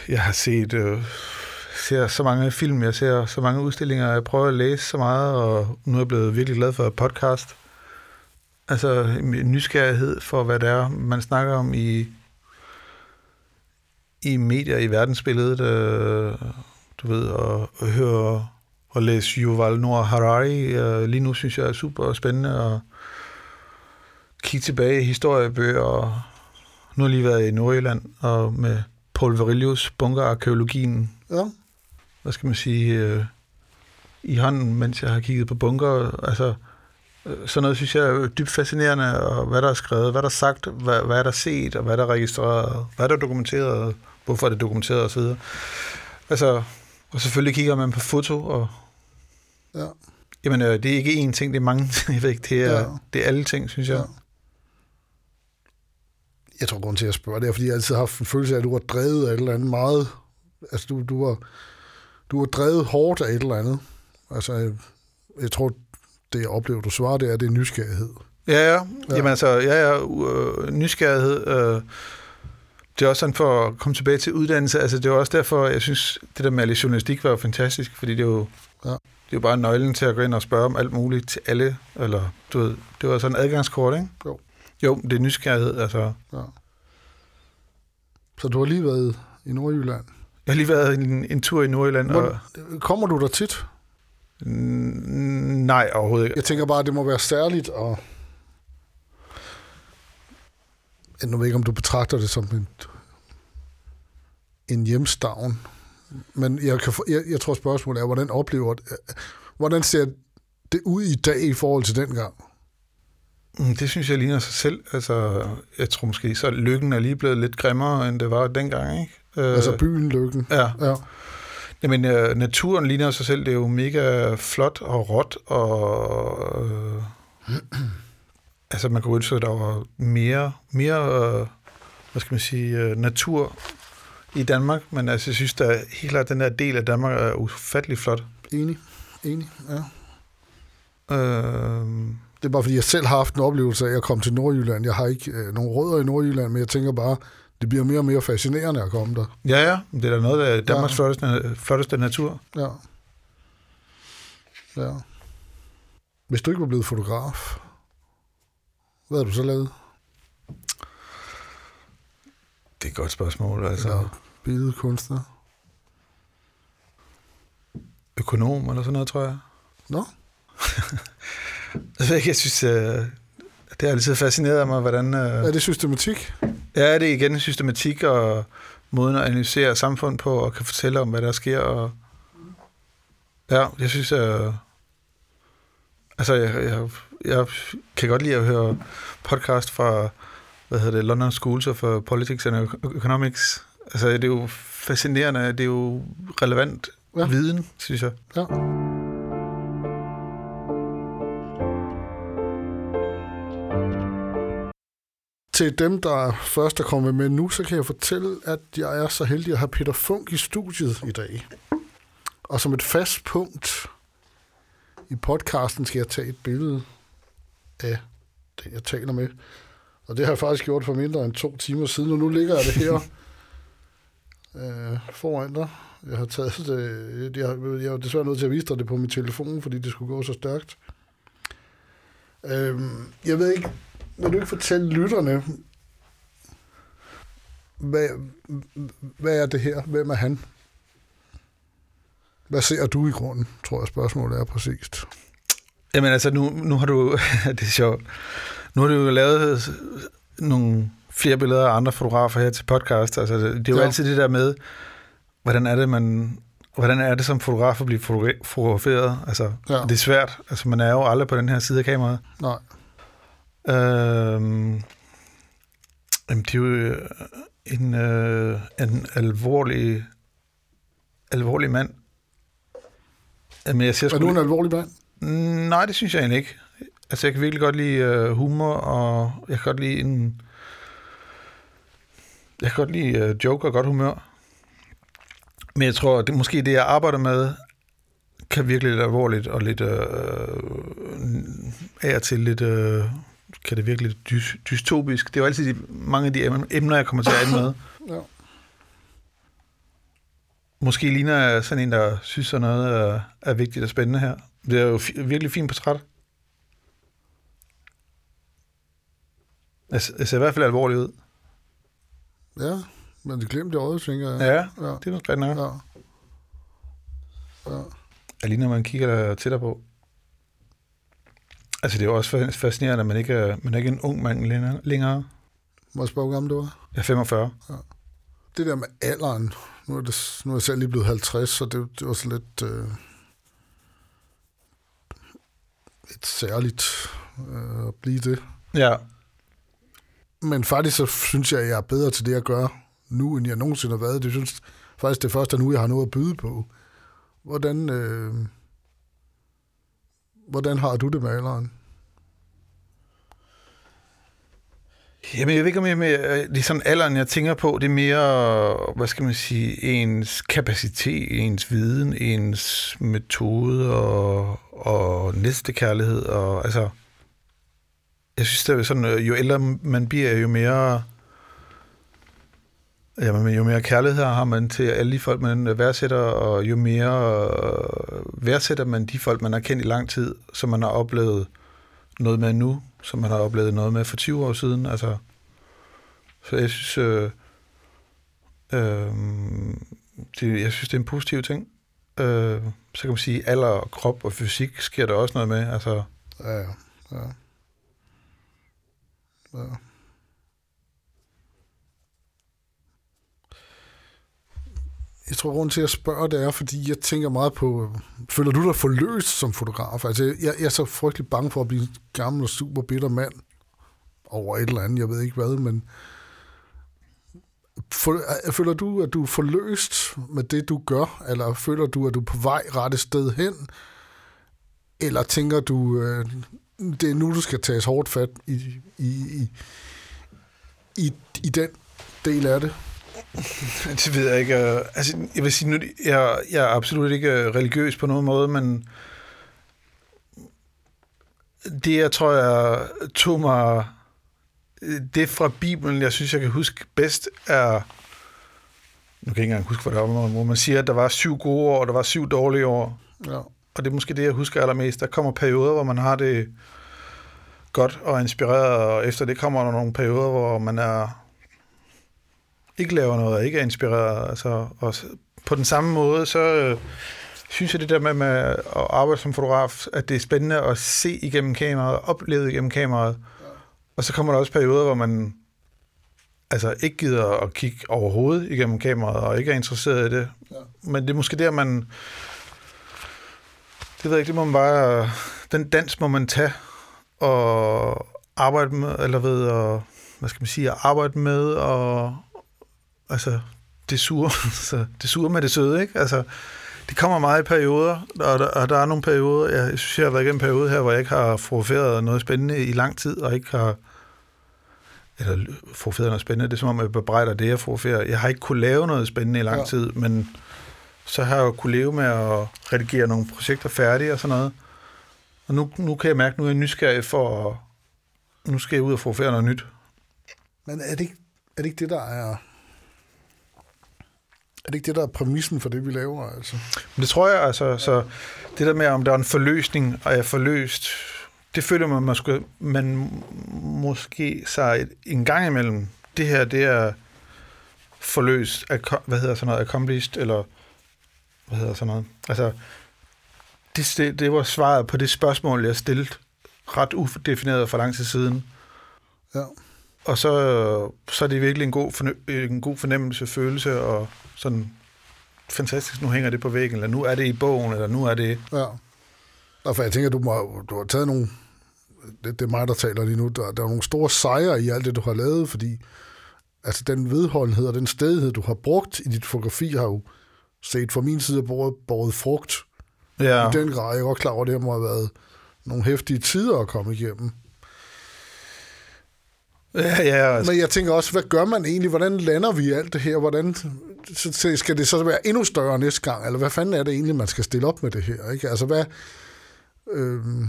[0.07, 1.03] Jeg har set øh,
[1.75, 5.35] ser så mange film, jeg ser så mange udstillinger, jeg prøver at læse så meget,
[5.35, 7.55] og nu er jeg blevet virkelig glad for podcast.
[8.67, 12.07] Altså en nysgerrighed for, hvad det er, man snakker om i,
[14.21, 15.59] i medier, i verdensbilledet.
[15.59, 16.33] Øh,
[16.97, 18.47] du ved, og, og høre
[18.89, 20.63] og læse Yuval Noah Harari.
[20.63, 22.79] Øh, lige nu synes jeg er super spændende at
[24.43, 25.81] kigge tilbage i historiebøger.
[25.81, 26.21] Og
[26.95, 28.83] nu har jeg lige været i Nordjylland og med
[29.23, 31.43] Paul Verilius, bunkerarkeologien, Ja,
[32.21, 33.25] hvad skal man sige, øh,
[34.23, 36.19] i hånden, mens jeg har kigget på bunker.
[36.23, 36.53] Altså,
[37.25, 40.27] øh, sådan noget synes jeg er dybt fascinerende, og hvad der er skrevet, hvad der
[40.27, 43.19] er sagt, hvad, hvad er der set, og hvad der er registreret, hvad der er
[43.19, 45.21] dokumenteret, hvorfor er det dokumenteret osv.
[46.29, 46.63] Altså,
[47.11, 48.67] og selvfølgelig kigger man på foto, og
[49.75, 49.85] ja,
[50.43, 52.79] jamen, øh, det er ikke én ting, det er mange, jeg ved ikke, det er,
[52.79, 52.85] ja.
[53.13, 53.97] det er alle ting, synes jeg.
[53.97, 54.22] Ja.
[56.63, 58.53] Jeg tror, grund til at spørge, det er, fordi jeg altid har haft en følelse
[58.53, 60.07] af, at du var drevet af et eller andet meget.
[60.71, 61.37] Altså, du, du, var,
[62.31, 63.79] du var drevet hårdt af et eller andet.
[64.31, 64.71] Altså, jeg,
[65.41, 65.71] jeg tror,
[66.33, 68.09] det jeg oplever, du svarer, det er, det er nysgerrighed.
[68.47, 68.73] Ja, ja.
[68.73, 68.79] Ja.
[69.09, 69.15] ja.
[69.15, 71.47] Jamen altså, ja, ja, øh, nysgerrighed.
[71.47, 71.81] Øh,
[72.99, 74.79] det er også sådan for at komme tilbage til uddannelse.
[74.79, 77.95] Altså, det er også derfor, jeg synes, det der med at journalistik var jo fantastisk,
[77.97, 78.47] fordi det er jo,
[78.85, 78.89] Ja.
[78.89, 81.41] det er jo bare nøglen til at gå ind og spørge om alt muligt til
[81.45, 81.77] alle.
[81.95, 84.07] Eller, du ved, det var sådan en adgangskort, ikke?
[84.25, 84.39] Jo.
[84.83, 85.77] Jo, det er nysgerrighed.
[85.77, 86.37] Altså, Ja.
[88.41, 90.05] Så du har lige været i Nordjylland.
[90.45, 93.65] jeg har lige været en, en tur i Nordjylland, og Hvor, kommer du der tit?
[94.41, 94.51] mm,
[95.65, 96.37] nej, overhovedet ikke.
[96.37, 97.97] Jeg tænker bare, at det må være særligt, og
[101.21, 102.67] jeg ved ikke, om du betragter det som en,
[104.67, 105.59] en hjemstavn,
[106.33, 108.85] men jeg, kan, jeg, jeg tror, spørgsmålet er, hvordan oplever det,
[109.57, 110.05] hvordan ser
[110.71, 112.33] det ud i dag i forhold til dengang?
[113.59, 114.83] Mm, Det synes jeg ligner sig selv.
[114.93, 115.47] Altså,
[115.77, 119.13] jeg tror måske, så lykken er lige blevet lidt grimmere, end det var dengang, ikke?
[119.37, 120.47] Øh, Altså byen, lykken.
[120.49, 120.71] Ja.
[120.81, 120.95] Ja.
[121.83, 123.39] Jamen, øh, naturen ligner sig selv.
[123.39, 126.65] Det er jo mega flot og råt, og...
[126.65, 127.03] Øh,
[128.71, 131.05] altså, man kunne ønske, at der var mere, mere
[131.41, 131.47] øh,
[132.11, 133.55] hvad skal man sige, øh, natur
[134.35, 137.33] i Danmark, men altså, jeg synes, at helt klart, den her del af Danmark er
[137.33, 138.23] ufattelig flot.
[138.51, 138.77] Enig.
[139.23, 139.49] Enig,
[141.09, 141.15] ja.
[141.15, 141.87] Øh,
[142.43, 144.85] Det er bare fordi, jeg selv har haft en oplevelse af at komme til Nordjylland.
[144.85, 147.15] Jeg har ikke øh, nogen rødder i Nordjylland, men jeg tænker bare,
[147.61, 149.25] det bliver mere og mere fascinerende at komme der.
[149.45, 150.95] ja, ja, det er da noget af Danmarks Ja.
[150.95, 152.41] flotteste, flotteste natur.
[152.55, 152.67] Ja.
[154.77, 154.91] Ja.
[156.27, 157.57] Hvis du ikke var blevet fotograf,
[159.07, 159.69] hvad havde du så lavet?
[162.81, 163.89] Det er et godt spørgsmål, altså.
[163.89, 164.01] Ja.
[164.43, 165.19] Billedkunstner?
[168.17, 169.37] Økonom eller sådan noget, tror jeg.
[169.89, 170.05] Nå,
[171.73, 173.05] Jeg ved ikke, jeg synes, øh,
[173.79, 175.13] det har altid fascineret mig, hvordan...
[175.13, 176.33] Øh, er det systematik?
[176.75, 178.45] Ja, det er igen systematik og
[178.91, 181.59] måden at analysere samfund på, og kan fortælle om, hvad der sker.
[181.59, 181.91] Og
[183.51, 184.51] ja, jeg synes, at,
[186.17, 186.89] altså, jeg, jeg,
[187.25, 187.45] jeg
[187.95, 188.77] kan godt lide at høre
[189.23, 190.09] podcast fra,
[190.69, 193.65] hvad hedder det, London Schools of Politics and Economics.
[193.85, 196.03] Altså, det er jo fascinerende, det er jo
[196.41, 197.25] relevant ja.
[197.25, 198.11] viden, synes jeg.
[198.35, 198.82] Ja.
[205.53, 209.07] Til dem, der først er kommet med nu, så kan jeg fortælle, at jeg er
[209.07, 211.47] så heldig at have Peter Funk i studiet i dag.
[212.43, 213.85] Og som et fast punkt
[215.09, 216.81] i podcasten skal jeg tage et billede
[217.79, 217.97] af
[218.63, 219.29] den, jeg taler med.
[220.07, 222.55] Og det har jeg faktisk gjort for mindre end to timer siden, og nu ligger
[222.55, 222.93] jeg det her
[224.55, 225.69] øh, foran dig.
[226.09, 228.97] Jeg har taget det, jeg, jeg er desværre nødt til at vise dig det på
[228.97, 230.77] min telefon, fordi det skulle gå så stærkt.
[232.43, 233.69] Øhm, jeg ved ikke,
[234.17, 235.43] vil du ikke fortælle lytterne,
[237.77, 238.09] hvad,
[239.17, 239.81] hvad er det her?
[239.81, 240.39] Hvem er han?
[242.47, 245.03] Hvad ser du i grunden, tror jeg spørgsmålet er præcist.
[245.95, 248.01] Jamen altså, nu, nu har du, det er sjovt,
[248.75, 249.73] nu har du jo lavet
[250.39, 253.17] nogle flere billeder af andre fotografer her til podcast.
[253.17, 253.85] Altså, det, det er jo Ja.
[253.85, 254.55] altid det der med,
[255.43, 256.37] hvordan er det, man,
[256.75, 259.19] hvordan er det som fotograf at blive fotogra- fotograferet?
[259.27, 259.81] Altså, ja.
[259.83, 260.37] det er svært.
[260.49, 262.19] Altså, man er jo aldrig på den her side af kameraet.
[262.41, 262.57] Nej,
[263.69, 264.83] Øhm,
[266.29, 267.09] jamen, det er jo øh,
[267.65, 270.05] en, øh, en alvorlig,
[271.31, 271.89] alvorlig mand.
[273.67, 274.89] Jamen, jeg ser er du en alvorlig mand?
[275.69, 276.55] Nej, det synes jeg egentlig ikke.
[277.09, 280.41] Altså, jeg kan virkelig godt lide øh, humor, og jeg kan godt lide en...
[282.61, 284.29] Jeg kan godt lide øh, joke og godt humør.
[285.75, 287.53] Men jeg tror, det måske det, jeg arbejder med,
[288.49, 289.97] kan virkelig lidt alvorligt og lidt øh,
[292.01, 292.61] af og til lidt...
[292.61, 293.03] Øh,
[293.65, 295.27] kan det virkelig dys, dystopisk.
[295.27, 297.61] Det er jo altid de, mange af de em- emner, jeg kommer til at ende
[297.61, 297.73] med.
[298.15, 298.21] Ja.
[300.79, 304.35] Måske ligner jeg sådan en, der synes, at noget er, er vigtigt og spændende her.
[304.65, 305.99] Det er jo fi- virkelig fint portræt.
[309.89, 311.11] Jeg, ser i hvert fald alvorlig ud.
[312.59, 312.79] Ja,
[313.23, 314.39] men det glemte jeg også, tænker jeg.
[314.39, 314.95] Ja, ja.
[315.03, 315.73] det er noget nok.
[317.65, 317.71] ja.
[317.75, 317.81] ja.
[318.41, 319.81] Jeg ligner, man kigger der tættere på.
[321.83, 323.99] Altså, det er jo også fa- fascinerende, at man ikke er, man er ikke en
[324.01, 324.79] ung mand længere-
[325.93, 326.87] hvor gammel du var?
[326.93, 327.51] Jeg er 45.
[328.57, 329.53] Det der med alderen,
[329.87, 332.29] nu er, det, nu er jeg selv lige blevet 50, så det, det var så
[332.29, 332.61] lidt...
[332.63, 332.87] Øh,
[336.09, 336.83] lidt særligt
[337.49, 338.43] øh, at blive det.
[338.73, 338.95] Ja,
[340.41, 342.67] Men faktisk så synes jeg, at jeg er bedre til det, jeg gør
[343.09, 344.23] nu, end jeg nogensinde har været.
[344.23, 344.61] Det synes
[344.97, 346.65] faktisk, det først er nu, jeg har noget at byde på.
[347.43, 348.33] Hvordan, øh,
[350.47, 351.71] hvordan har du det med alderen?
[355.37, 357.87] Jamen, jeg ved ikke, om jeg med, det er sådan alderen, jeg tænker på, det
[357.87, 366.23] er mere, hvad skal man sige, ens kapacitet, ens viden, ens metode og, og næstekærlighed.
[366.23, 366.89] Og, altså,
[368.37, 371.03] jeg synes, det er sådan, øh, jo ældre man bliver, jo mere,
[373.21, 377.49] jamen, jo mere kærlighed har man til alle de folk, man værdsætter, og jo mere
[378.11, 381.47] øh, værdsætter man de folk, man har kendt i lang tid, som man har oplevet
[382.19, 384.85] noget med nu, som man har oplevet noget med for 20 år siden.
[384.85, 385.17] Altså,
[386.43, 387.31] så jeg synes, øh,
[388.73, 389.11] øh,
[390.39, 391.67] det, jeg synes, det er en positiv ting.
[392.19, 392.61] Øh,
[392.95, 395.73] så kan man sige, alder, og krop og fysik sker der også noget med.
[395.73, 396.03] Altså,
[396.43, 396.67] Ja, ja.
[399.53, 399.59] ja.
[405.29, 407.95] Jeg tror, grund til at spørge, det er, fordi jeg tænker meget på,
[408.29, 410.05] føler du dig forløst som fotograf?
[410.05, 413.09] Altså, jeg, jeg er så frygtelig bange for at blive en gammel og super bitter
[413.09, 413.33] mand
[414.25, 415.83] over et eller andet, jeg ved ikke hvad, men
[417.91, 418.21] for,
[418.51, 421.23] føler du, at du er forløst med det, du gør?
[421.29, 423.53] Eller føler du, at du er på vej rette sted hen?
[424.99, 426.25] Eller tænker du, øh,
[426.79, 428.53] det er nu, du skal tages hårdt fat i,
[428.97, 429.49] i, i,
[430.97, 431.13] i,
[431.43, 431.69] i den
[432.25, 432.75] del af det?
[434.05, 434.57] Det ved jeg ikke.
[434.57, 438.25] øh, Altså, jeg vil sige, nu, jeg, jeg er absolut ikke øh, religiøs på nogen
[438.25, 438.89] måde, men
[441.83, 443.85] det, jeg tror, jeg tog mig...
[445.15, 447.81] Det fra Bibelen, jeg synes, jeg kan huske bedst, er...
[449.21, 451.07] Nu kan jeg ikke engang huske, hvad det var, hvor man siger, at der var
[451.07, 452.99] syv gode år, og der var syv dårlige år.
[453.25, 453.37] Ja.
[453.75, 454.99] Og det er måske det, jeg husker allermest.
[454.99, 456.47] Der kommer perioder, hvor man har det
[457.73, 461.22] godt og inspireret, og efter det kommer der nogle perioder, hvor man er
[462.77, 464.29] ikke laver noget og ikke er inspireret.
[464.29, 464.95] Altså, og
[465.45, 466.77] på den samme måde, så øh,
[467.49, 468.57] synes jeg det der med, med at
[468.89, 473.17] arbejde som fotograf, at det er spændende at se igennem kameraet, opleve igennem kameraet.
[473.97, 475.33] Og så kommer der også perioder, hvor man
[476.51, 480.29] altså ikke gider at kigge overhovedet igennem kameraet, og ikke er interesseret i det.
[480.51, 480.55] Ja.
[480.83, 481.85] Men det er måske der, man...
[483.97, 485.09] Det ved jeg ikke, det må man bare...
[485.51, 486.53] Den dans må man tage
[487.19, 488.07] og
[488.37, 489.79] arbejde med, eller ved at,
[490.19, 492.17] hvad skal man sige, at arbejde med, og
[493.09, 493.39] altså,
[493.89, 494.31] det sure,
[494.69, 495.99] så det sure med det søde, ikke?
[495.99, 496.23] Altså,
[496.89, 500.05] det kommer meget i perioder, og der, og der er nogle perioder, jeg synes, jeg
[500.05, 502.97] har været igennem en periode her, hvor jeg ikke har fotograferet noget spændende i lang
[502.97, 503.75] tid, og ikke har,
[505.19, 508.01] eller fotograferet noget spændende, det er som om, jeg bebrejder det, jeg fotograferer.
[508.03, 509.65] Jeg har ikke kunne lave noget spændende i lang Ja.
[509.65, 510.29] tid, men
[511.05, 514.51] så har jeg jo kunne leve med at redigere nogle projekter færdige og sådan noget.
[515.47, 517.55] Og nu, nu kan jeg mærke, at nu er jeg nysgerrig for at,
[518.51, 519.65] nu skal jeg ud og fotografere noget nyt.
[520.65, 521.15] Men er det, ikke,
[521.57, 522.35] er det ikke det, der er...
[524.65, 526.29] Er det ikke det, der er præmissen for det, vi laver?
[526.29, 526.55] Altså?
[526.95, 528.03] Men det tror jeg, altså, så
[528.57, 530.87] det der med, om der er en forløsning, og jeg er forløst,
[531.55, 533.09] det føler man, måske, man
[533.61, 535.87] måske sig et, en gang imellem.
[536.17, 536.93] Det her, det er
[537.99, 538.65] forløst,
[539.05, 540.43] hvad hedder sådan noget, accomplished, eller
[541.45, 542.05] hvad hedder sådan noget.
[542.29, 542.51] Altså,
[543.75, 546.09] det, det, det var svaret på det spørgsmål, jeg stillede
[546.67, 548.45] ret udefineret for lang tid siden.
[549.35, 549.43] Ja.
[550.05, 554.71] Og så, så er det virkelig en god, en god fornemmelse, følelse, og sådan
[555.49, 558.13] fantastisk, nu hænger det på væggen, eller nu er det i bogen, eller nu er
[558.13, 558.39] det...
[558.51, 558.65] Ja.
[559.63, 561.27] Og for jeg tænker, du, må, du har taget nogle...
[562.23, 563.27] Det, det er mig, der taler lige nu.
[563.27, 565.77] Der, der er nogle store sejre i alt det, du har lavet, fordi
[566.63, 570.01] altså, den vedholdenhed og den stedighed, du har brugt i dit fotografi, har jo
[570.63, 572.53] set fra min side båret, båret frugt.
[573.19, 573.49] Ja.
[573.49, 573.93] I den grad.
[573.93, 575.09] Jeg er godt klar over, at det må have været
[575.65, 577.31] nogle hæftige tider at komme igennem.
[579.75, 581.89] Ja, ja altså, Men jeg tænker også, hvad gør man egentlig?
[581.89, 583.17] Hvordan lander vi alt det her?
[583.17, 583.55] Hvordan,
[584.15, 586.25] så, skal det så være endnu større næste gang?
[586.25, 588.31] Eller hvad fanden er det egentlig, man skal stille op med det her?
[588.31, 588.49] Ikke?
[588.49, 588.85] Altså hvad...
[589.91, 590.47] Øhm,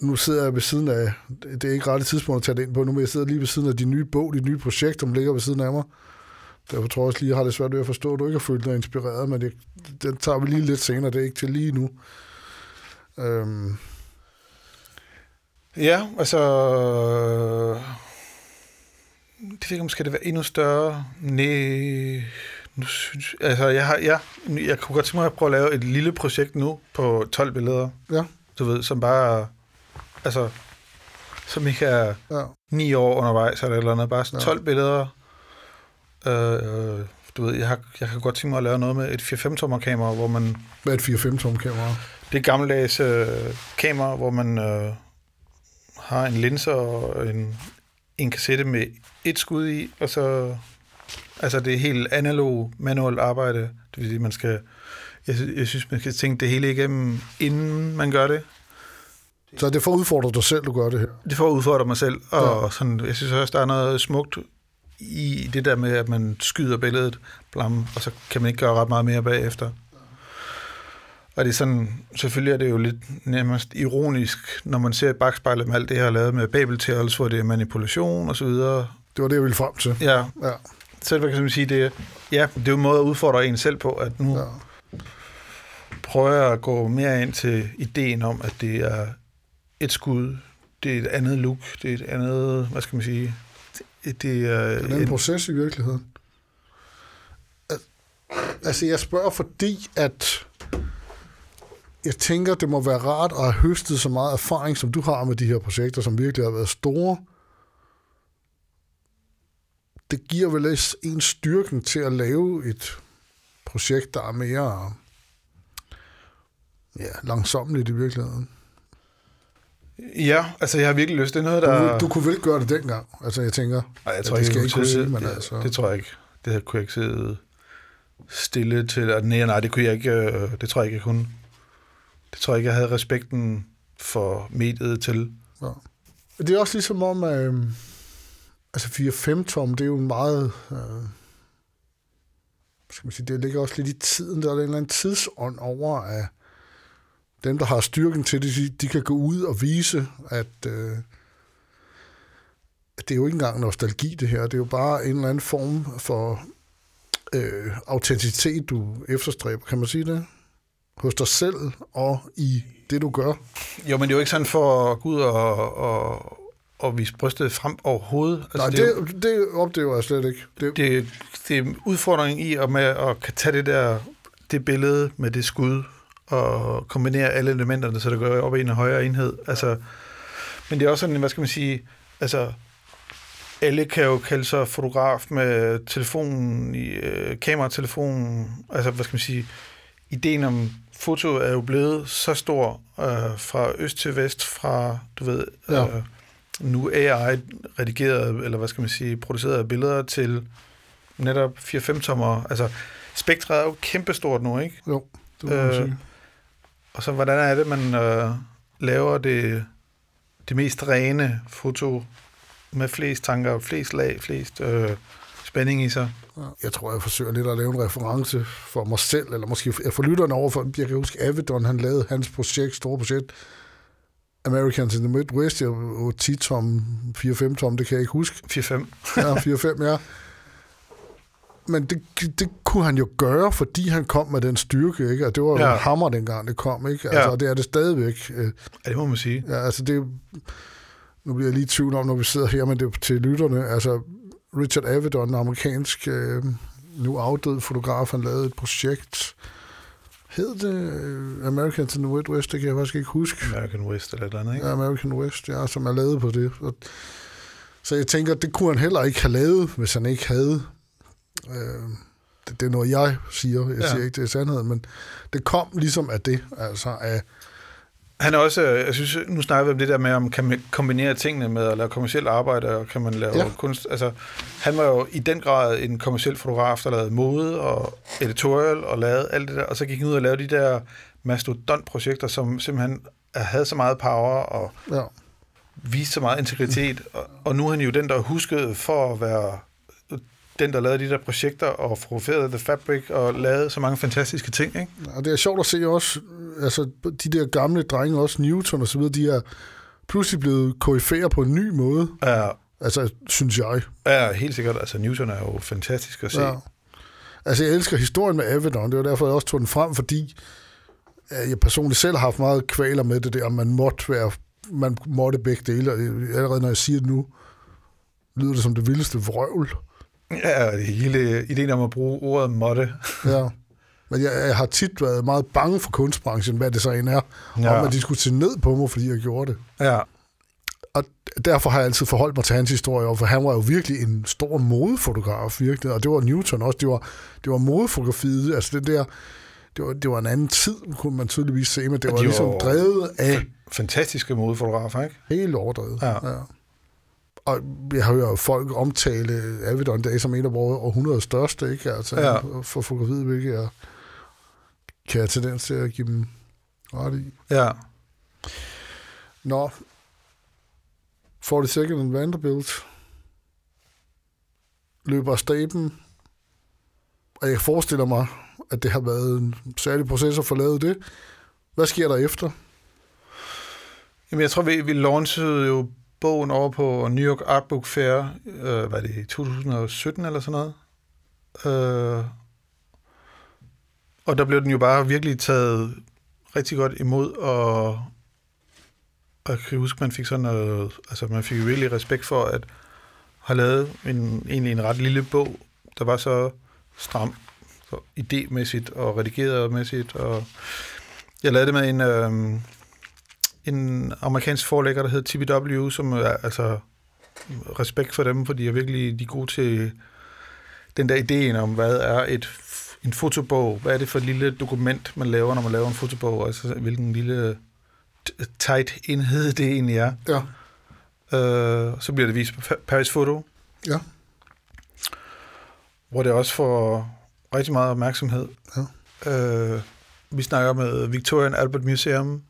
[0.00, 1.12] nu sidder jeg ved siden af...
[1.42, 3.40] Det er ikke rette tidspunkt at tage det ind på nu, men jeg sidder lige
[3.40, 5.82] ved siden af din nye bog, dit nye projekt, som ligger ved siden af mig.
[6.70, 8.38] Derfor tror jeg også lige, jeg har det svært ved at forstå, at du ikke
[8.38, 9.52] har følt dig inspireret, men det,
[10.02, 11.10] den tager vi lige lidt senere.
[11.10, 11.90] Det er ikke til lige nu.
[13.18, 13.76] Øhm,
[15.76, 16.38] ja, altså...
[19.40, 21.04] Det ved ikke, om skal det være endnu større?
[21.20, 22.22] Nej,
[22.76, 24.18] nu synes altså jeg har, ja,
[24.48, 27.52] jeg kunne godt tænke mig at prøve at lave et lille projekt nu på 12
[27.52, 28.22] billeder, ja,
[28.58, 29.46] du ved, som bare,
[30.24, 30.50] altså,
[31.46, 34.44] som ikke er ja, ni år undervejs eller et eller andet, bare sådan Ja.
[34.44, 35.16] 12 billeder.
[36.26, 39.22] Øh, du ved, jeg, har, jeg kan godt tænke mig at lave noget med et
[39.22, 41.94] 4-5 tommer kamera, hvor man med et 4-5 tom kamera.
[42.32, 43.26] Det er gammeldags øh,
[43.78, 44.92] kamera, hvor man øh,
[45.98, 47.56] har en linse og en,
[48.22, 48.84] en kassette med
[49.24, 50.56] et skud i, og så...
[51.42, 53.58] Altså, det er helt analog, manuelt arbejde.
[53.60, 54.58] Det vil sige, man skal...
[55.26, 58.42] Jeg, jeg synes, man skal tænke det hele igennem, inden man gør det.
[59.56, 61.06] Så det er for at udfordre dig selv, du gør det her.
[61.28, 62.70] Det får at udfordre mig selv, og Ja.
[62.70, 64.38] sådan, jeg synes også, der er noget smukt
[64.98, 67.18] i det der med, at man skyder billedet,
[67.52, 69.70] blam, og så kan man ikke gøre ret meget mere bagefter.
[71.40, 75.16] Og det er sådan, selvfølgelig er det jo lidt nærmest ironisk, når man ser et
[75.16, 78.44] bagspejl med alt det, har lavet med Babel Tales, hvor det er manipulation og så
[78.44, 78.86] videre.
[79.16, 79.96] Det var det, jeg ville frem til.
[80.00, 80.50] Ja, Ja,
[81.02, 81.90] så kan man sige, det er,
[82.32, 84.44] ja, det er jo en måde at udfordre en selv på, at nu ja.
[86.02, 89.06] prøver jeg at gå mere ind til ideen om, at det er
[89.80, 90.36] et skud,
[90.82, 93.34] det er et andet look, det er et andet, hvad skal man sige,
[94.04, 96.04] det, det er Det er en anden proces i virkeligheden.
[97.70, 97.78] Al-
[98.64, 100.46] Altså, jeg spørger, fordi at
[102.04, 105.24] jeg tænker, det må være rart at have høstet så meget erfaring, som du har
[105.24, 107.16] med de her projekter, som virkelig har været store.
[110.10, 112.98] Det giver vel en styrken til at lave et
[113.66, 114.92] projekt, der er mere
[116.98, 118.48] ja, langsomligt i virkeligheden.
[120.16, 121.34] Ja, altså jeg har virkelig lyst.
[121.34, 121.92] Det er noget, der...
[121.98, 123.06] Du, du kunne vel gøre det dengang.
[123.24, 125.34] Altså, jeg tænker, Ej, jeg Ja, tror det ikke, skal jeg ikke kunne men det,
[125.34, 126.08] altså- det tror jeg ikke.
[126.44, 127.36] det her kunne jeg ikke sidde
[128.28, 131.28] stille til, nej, nej, det kunne jeg ikke, øh, det tror jeg ikke, jeg kunne.
[132.32, 133.66] Det tror jeg ikke, jeg havde respekten
[134.00, 135.32] for mediet til.
[135.62, 135.70] Ja.
[136.38, 137.64] Det er også ligesom om, øh,
[138.74, 140.52] altså 4-5 tom, det er jo en meget...
[140.70, 141.04] Øh,
[142.90, 144.42] skal man sige, det ligger også lidt i tiden.
[144.42, 146.24] Der er en eller anden tidsånd over, at
[147.44, 150.98] dem, der har styrken til det, de, de kan gå ud og vise, at, øh,
[152.98, 154.42] at det er jo ikke engang nostalgi, det her.
[154.42, 156.42] Det er jo bare en eller anden form for
[157.32, 159.64] øh, autenticitet, du efterstræber.
[159.64, 160.26] Kan man sige det?
[161.02, 161.56] Hos dig selv
[161.92, 163.32] og i det, du gør.
[163.84, 166.38] Jo, men det er jo ikke sådan for at gå ud og, og,
[166.78, 168.46] og vise brystet frem overhovedet.
[168.54, 170.40] Altså, Nej, det, det, det oplever jeg slet ikke.
[170.60, 171.08] Det, det,
[171.48, 173.98] det er udfordringen i at, med at kan tage det der
[174.50, 175.82] det billede med det skud
[176.26, 179.32] og kombinere alle elementerne, så det går op i en højere enhed.
[179.46, 179.76] Altså,
[180.70, 181.82] men det er også sådan, hvad skal man sige,
[182.20, 182.52] altså,
[183.60, 189.20] alle kan jo kalde sig fotograf med telefonen, i, øh, kameratelefonen, altså, hvad skal man
[189.20, 189.46] sige,
[190.10, 190.70] ideen om
[191.00, 195.86] foto er jo blevet så stor øh, fra øst til vest, fra, du ved, ja.
[195.86, 196.02] øh,
[196.60, 197.38] nu AI
[197.78, 200.46] redigeret, eller hvad skal man sige, produceret billeder til
[201.18, 202.44] netop 4-5 tommer.
[202.50, 202.68] Altså,
[203.14, 204.76] spektret er jo kæmpestort nu, ikke?
[204.88, 205.04] Jo,
[205.40, 205.96] det må øh, sige.
[206.94, 208.30] Og så, hvordan er det, man øh,
[208.80, 209.64] laver det,
[210.48, 212.04] det mest rene foto
[212.70, 214.90] med flest tanker, flest lag, flest øh,
[215.44, 216.10] spænding i sig?
[216.62, 220.02] Jeg tror, jeg forsøger lidt at lave en reference for mig selv, eller måske for
[220.02, 223.32] lytterne over, for jeg kan huske, Avedon, han lavede hans projekt, store projekt,
[224.44, 226.84] Americans in the Midwest, og 10 tom,
[227.18, 228.36] 4-5 tom, det kan jeg ikke huske.
[228.52, 228.86] 4-5.
[229.16, 229.96] ja, 4-5, ja.
[231.68, 232.02] Men det,
[232.38, 235.26] det kunne han jo gøre, fordi han kom med den styrke, ikke?
[235.26, 235.76] Og det var jo ja.
[235.76, 237.08] hammer dengang, det kom, ikke?
[237.08, 237.36] Altså, ja.
[237.36, 238.30] det er det stadigvæk.
[238.30, 239.44] Ja, det må man sige.
[239.48, 240.04] Ja, altså det
[241.24, 243.16] nu bliver jeg lige i tvivl om, når vi sidder her, men det er til
[243.16, 243.68] lytterne.
[243.68, 244.00] Altså,
[244.56, 246.44] Richard Avedon, en amerikansk, øh,
[246.96, 249.36] nu afdød fotograf, han lavede et projekt,
[250.28, 252.52] hed det øh, American in the West?
[252.52, 253.46] Det kan jeg faktisk ikke huske.
[253.46, 254.66] American West eller et eller andet, ikke?
[254.66, 256.52] Ja, American West, ja, som er lavet på det.
[257.82, 260.62] Så jeg tænker, det kunne han heller ikke have lavet, hvis han ikke havde...
[261.50, 261.88] Øh,
[262.48, 263.68] det, det er noget, jeg siger.
[263.68, 263.88] Jeg ja.
[263.88, 264.84] siger ikke, det er sandhed, men
[265.32, 267.22] det kom ligesom af det, altså af
[268.20, 270.44] han er også, øh, jeg synes, nu snakker vi om det der med, om kan
[270.44, 273.44] man kombinere tingene med at lave kommersielt arbejde, og kan man lave ja.
[273.58, 273.86] kunst.
[273.90, 274.10] Altså,
[274.62, 278.98] han var jo i den grad en kommersiel fotograf, der lavede mode og editorial og
[278.98, 280.80] lavede alt det der, og så gik han ud og lavede de der
[281.22, 283.00] mastodont-projekter, som simpelthen
[283.34, 285.02] havde så meget power og ja.
[285.76, 289.12] viste så meget integritet, og, og nu er han jo den, der er husket for
[289.12, 289.58] at være
[290.60, 294.50] den, der lavede de der projekter og fotograferede The Fabric og lavede så mange fantastiske
[294.50, 294.76] ting.
[294.76, 294.92] Ikke?
[295.14, 296.20] Og det er sjovt at se også,
[296.62, 299.40] altså de der gamle drenge, også Newton og så videre, de er
[300.08, 302.08] pludselig blevet koryfærer på en ny måde.
[302.22, 302.48] Ja.
[302.80, 303.82] Altså, synes jeg.
[304.06, 304.76] Ja, helt sikkert.
[304.80, 306.42] Altså, Newton er jo fantastisk at se.
[306.42, 306.54] Ja.
[307.44, 308.90] Altså, jeg elsker historien med Avedon.
[308.90, 310.34] Det var derfor, jeg også tog den frem, fordi
[311.30, 314.30] jeg personligt selv har haft meget kvaler med det der, man måtte være,
[314.72, 315.92] man måtte begge dele.
[315.92, 317.26] Allerede når jeg siger det nu,
[318.36, 319.70] lyder det som det vildeste vrøvl.
[320.44, 322.92] Ja, det hele ideen om at bruge ordet måtte.
[323.24, 323.48] ja.
[324.10, 327.20] Men jeg, jeg har tit været meget bange for kunstbranchen, hvad det så end er,
[327.58, 327.78] ja.
[327.78, 329.58] om at de skulle se ned på mig, fordi jeg gjorde det.
[329.80, 329.98] Ja.
[330.94, 331.04] Og
[331.44, 334.24] derfor har jeg altid forholdt mig til hans historie, for han var jo virkelig en
[334.26, 337.06] stor modefotograf, virkelig, og det var Newton også, det var,
[337.44, 339.04] det var modefotografiet, altså det der,
[339.76, 342.22] det var, det var en anden tid, kunne man tydeligvis se, men det var de
[342.22, 343.42] ligesom var drevet af...
[343.72, 345.16] Fantastiske modefotografer, ikke?
[345.28, 346.28] Helt overdrevet, ja.
[346.28, 346.38] ja
[347.50, 349.32] og jeg har jo folk omtale
[349.66, 351.92] Avedon Day som en af vores århundredes største, ikke?
[351.92, 352.60] Altså, ja.
[352.60, 353.68] for fotografiet, hvilket jeg
[355.08, 356.26] kan have tendens til at give dem
[356.94, 357.54] ret i.
[357.54, 357.70] Ja.
[359.44, 359.70] Nå,
[361.44, 362.70] 42nd and Vanderbilt
[365.04, 366.00] løber staben,
[367.34, 368.26] og jeg forestiller mig,
[368.70, 370.98] at det har været en særlig proces at få lavet det.
[371.74, 372.50] Hvad sker der efter?
[374.30, 375.88] Jamen, jeg tror, vi, vi launchede jo
[376.20, 380.74] bogen over på New York Art Book Fair, øh, var det 2017 eller sådan noget?
[381.64, 382.24] Øh,
[384.26, 385.94] og der blev den jo bare virkelig taget
[386.56, 387.88] rigtig godt imod, og,
[389.44, 392.44] og jeg kan huske, man fik sådan noget, altså man fik jo virkelig respekt for
[392.44, 392.66] at
[393.38, 395.56] have lavet en, egentlig en ret lille bog,
[395.98, 396.50] der var så
[396.98, 397.34] stram,
[397.90, 400.44] så idémæssigt og redigeret-mæssigt, og
[401.42, 402.60] jeg lavede det med en, øh,
[403.74, 406.78] en amerikansk forlægger, der hedder TBW, som er altså
[407.80, 409.92] respekt for dem, for de er virkelig de er gode til
[410.96, 412.48] den der ideen om, hvad er et,
[413.04, 415.94] en fotobog, hvad er det for et lille dokument, man laver, når man laver en
[415.94, 417.56] fotobog, altså hvilken lille
[418.58, 420.12] tight enhed det egentlig er.
[420.28, 420.40] Ja.
[421.38, 423.46] Øh, så bliver det vist på Paris Photo.
[423.86, 423.98] Ja.
[426.08, 427.10] hvor det også får
[427.54, 428.48] rigtig meget opmærksomhed.
[428.76, 429.32] Ja.
[429.32, 429.80] Øh,
[430.30, 432.42] vi snakker med Victorian Albert Museum,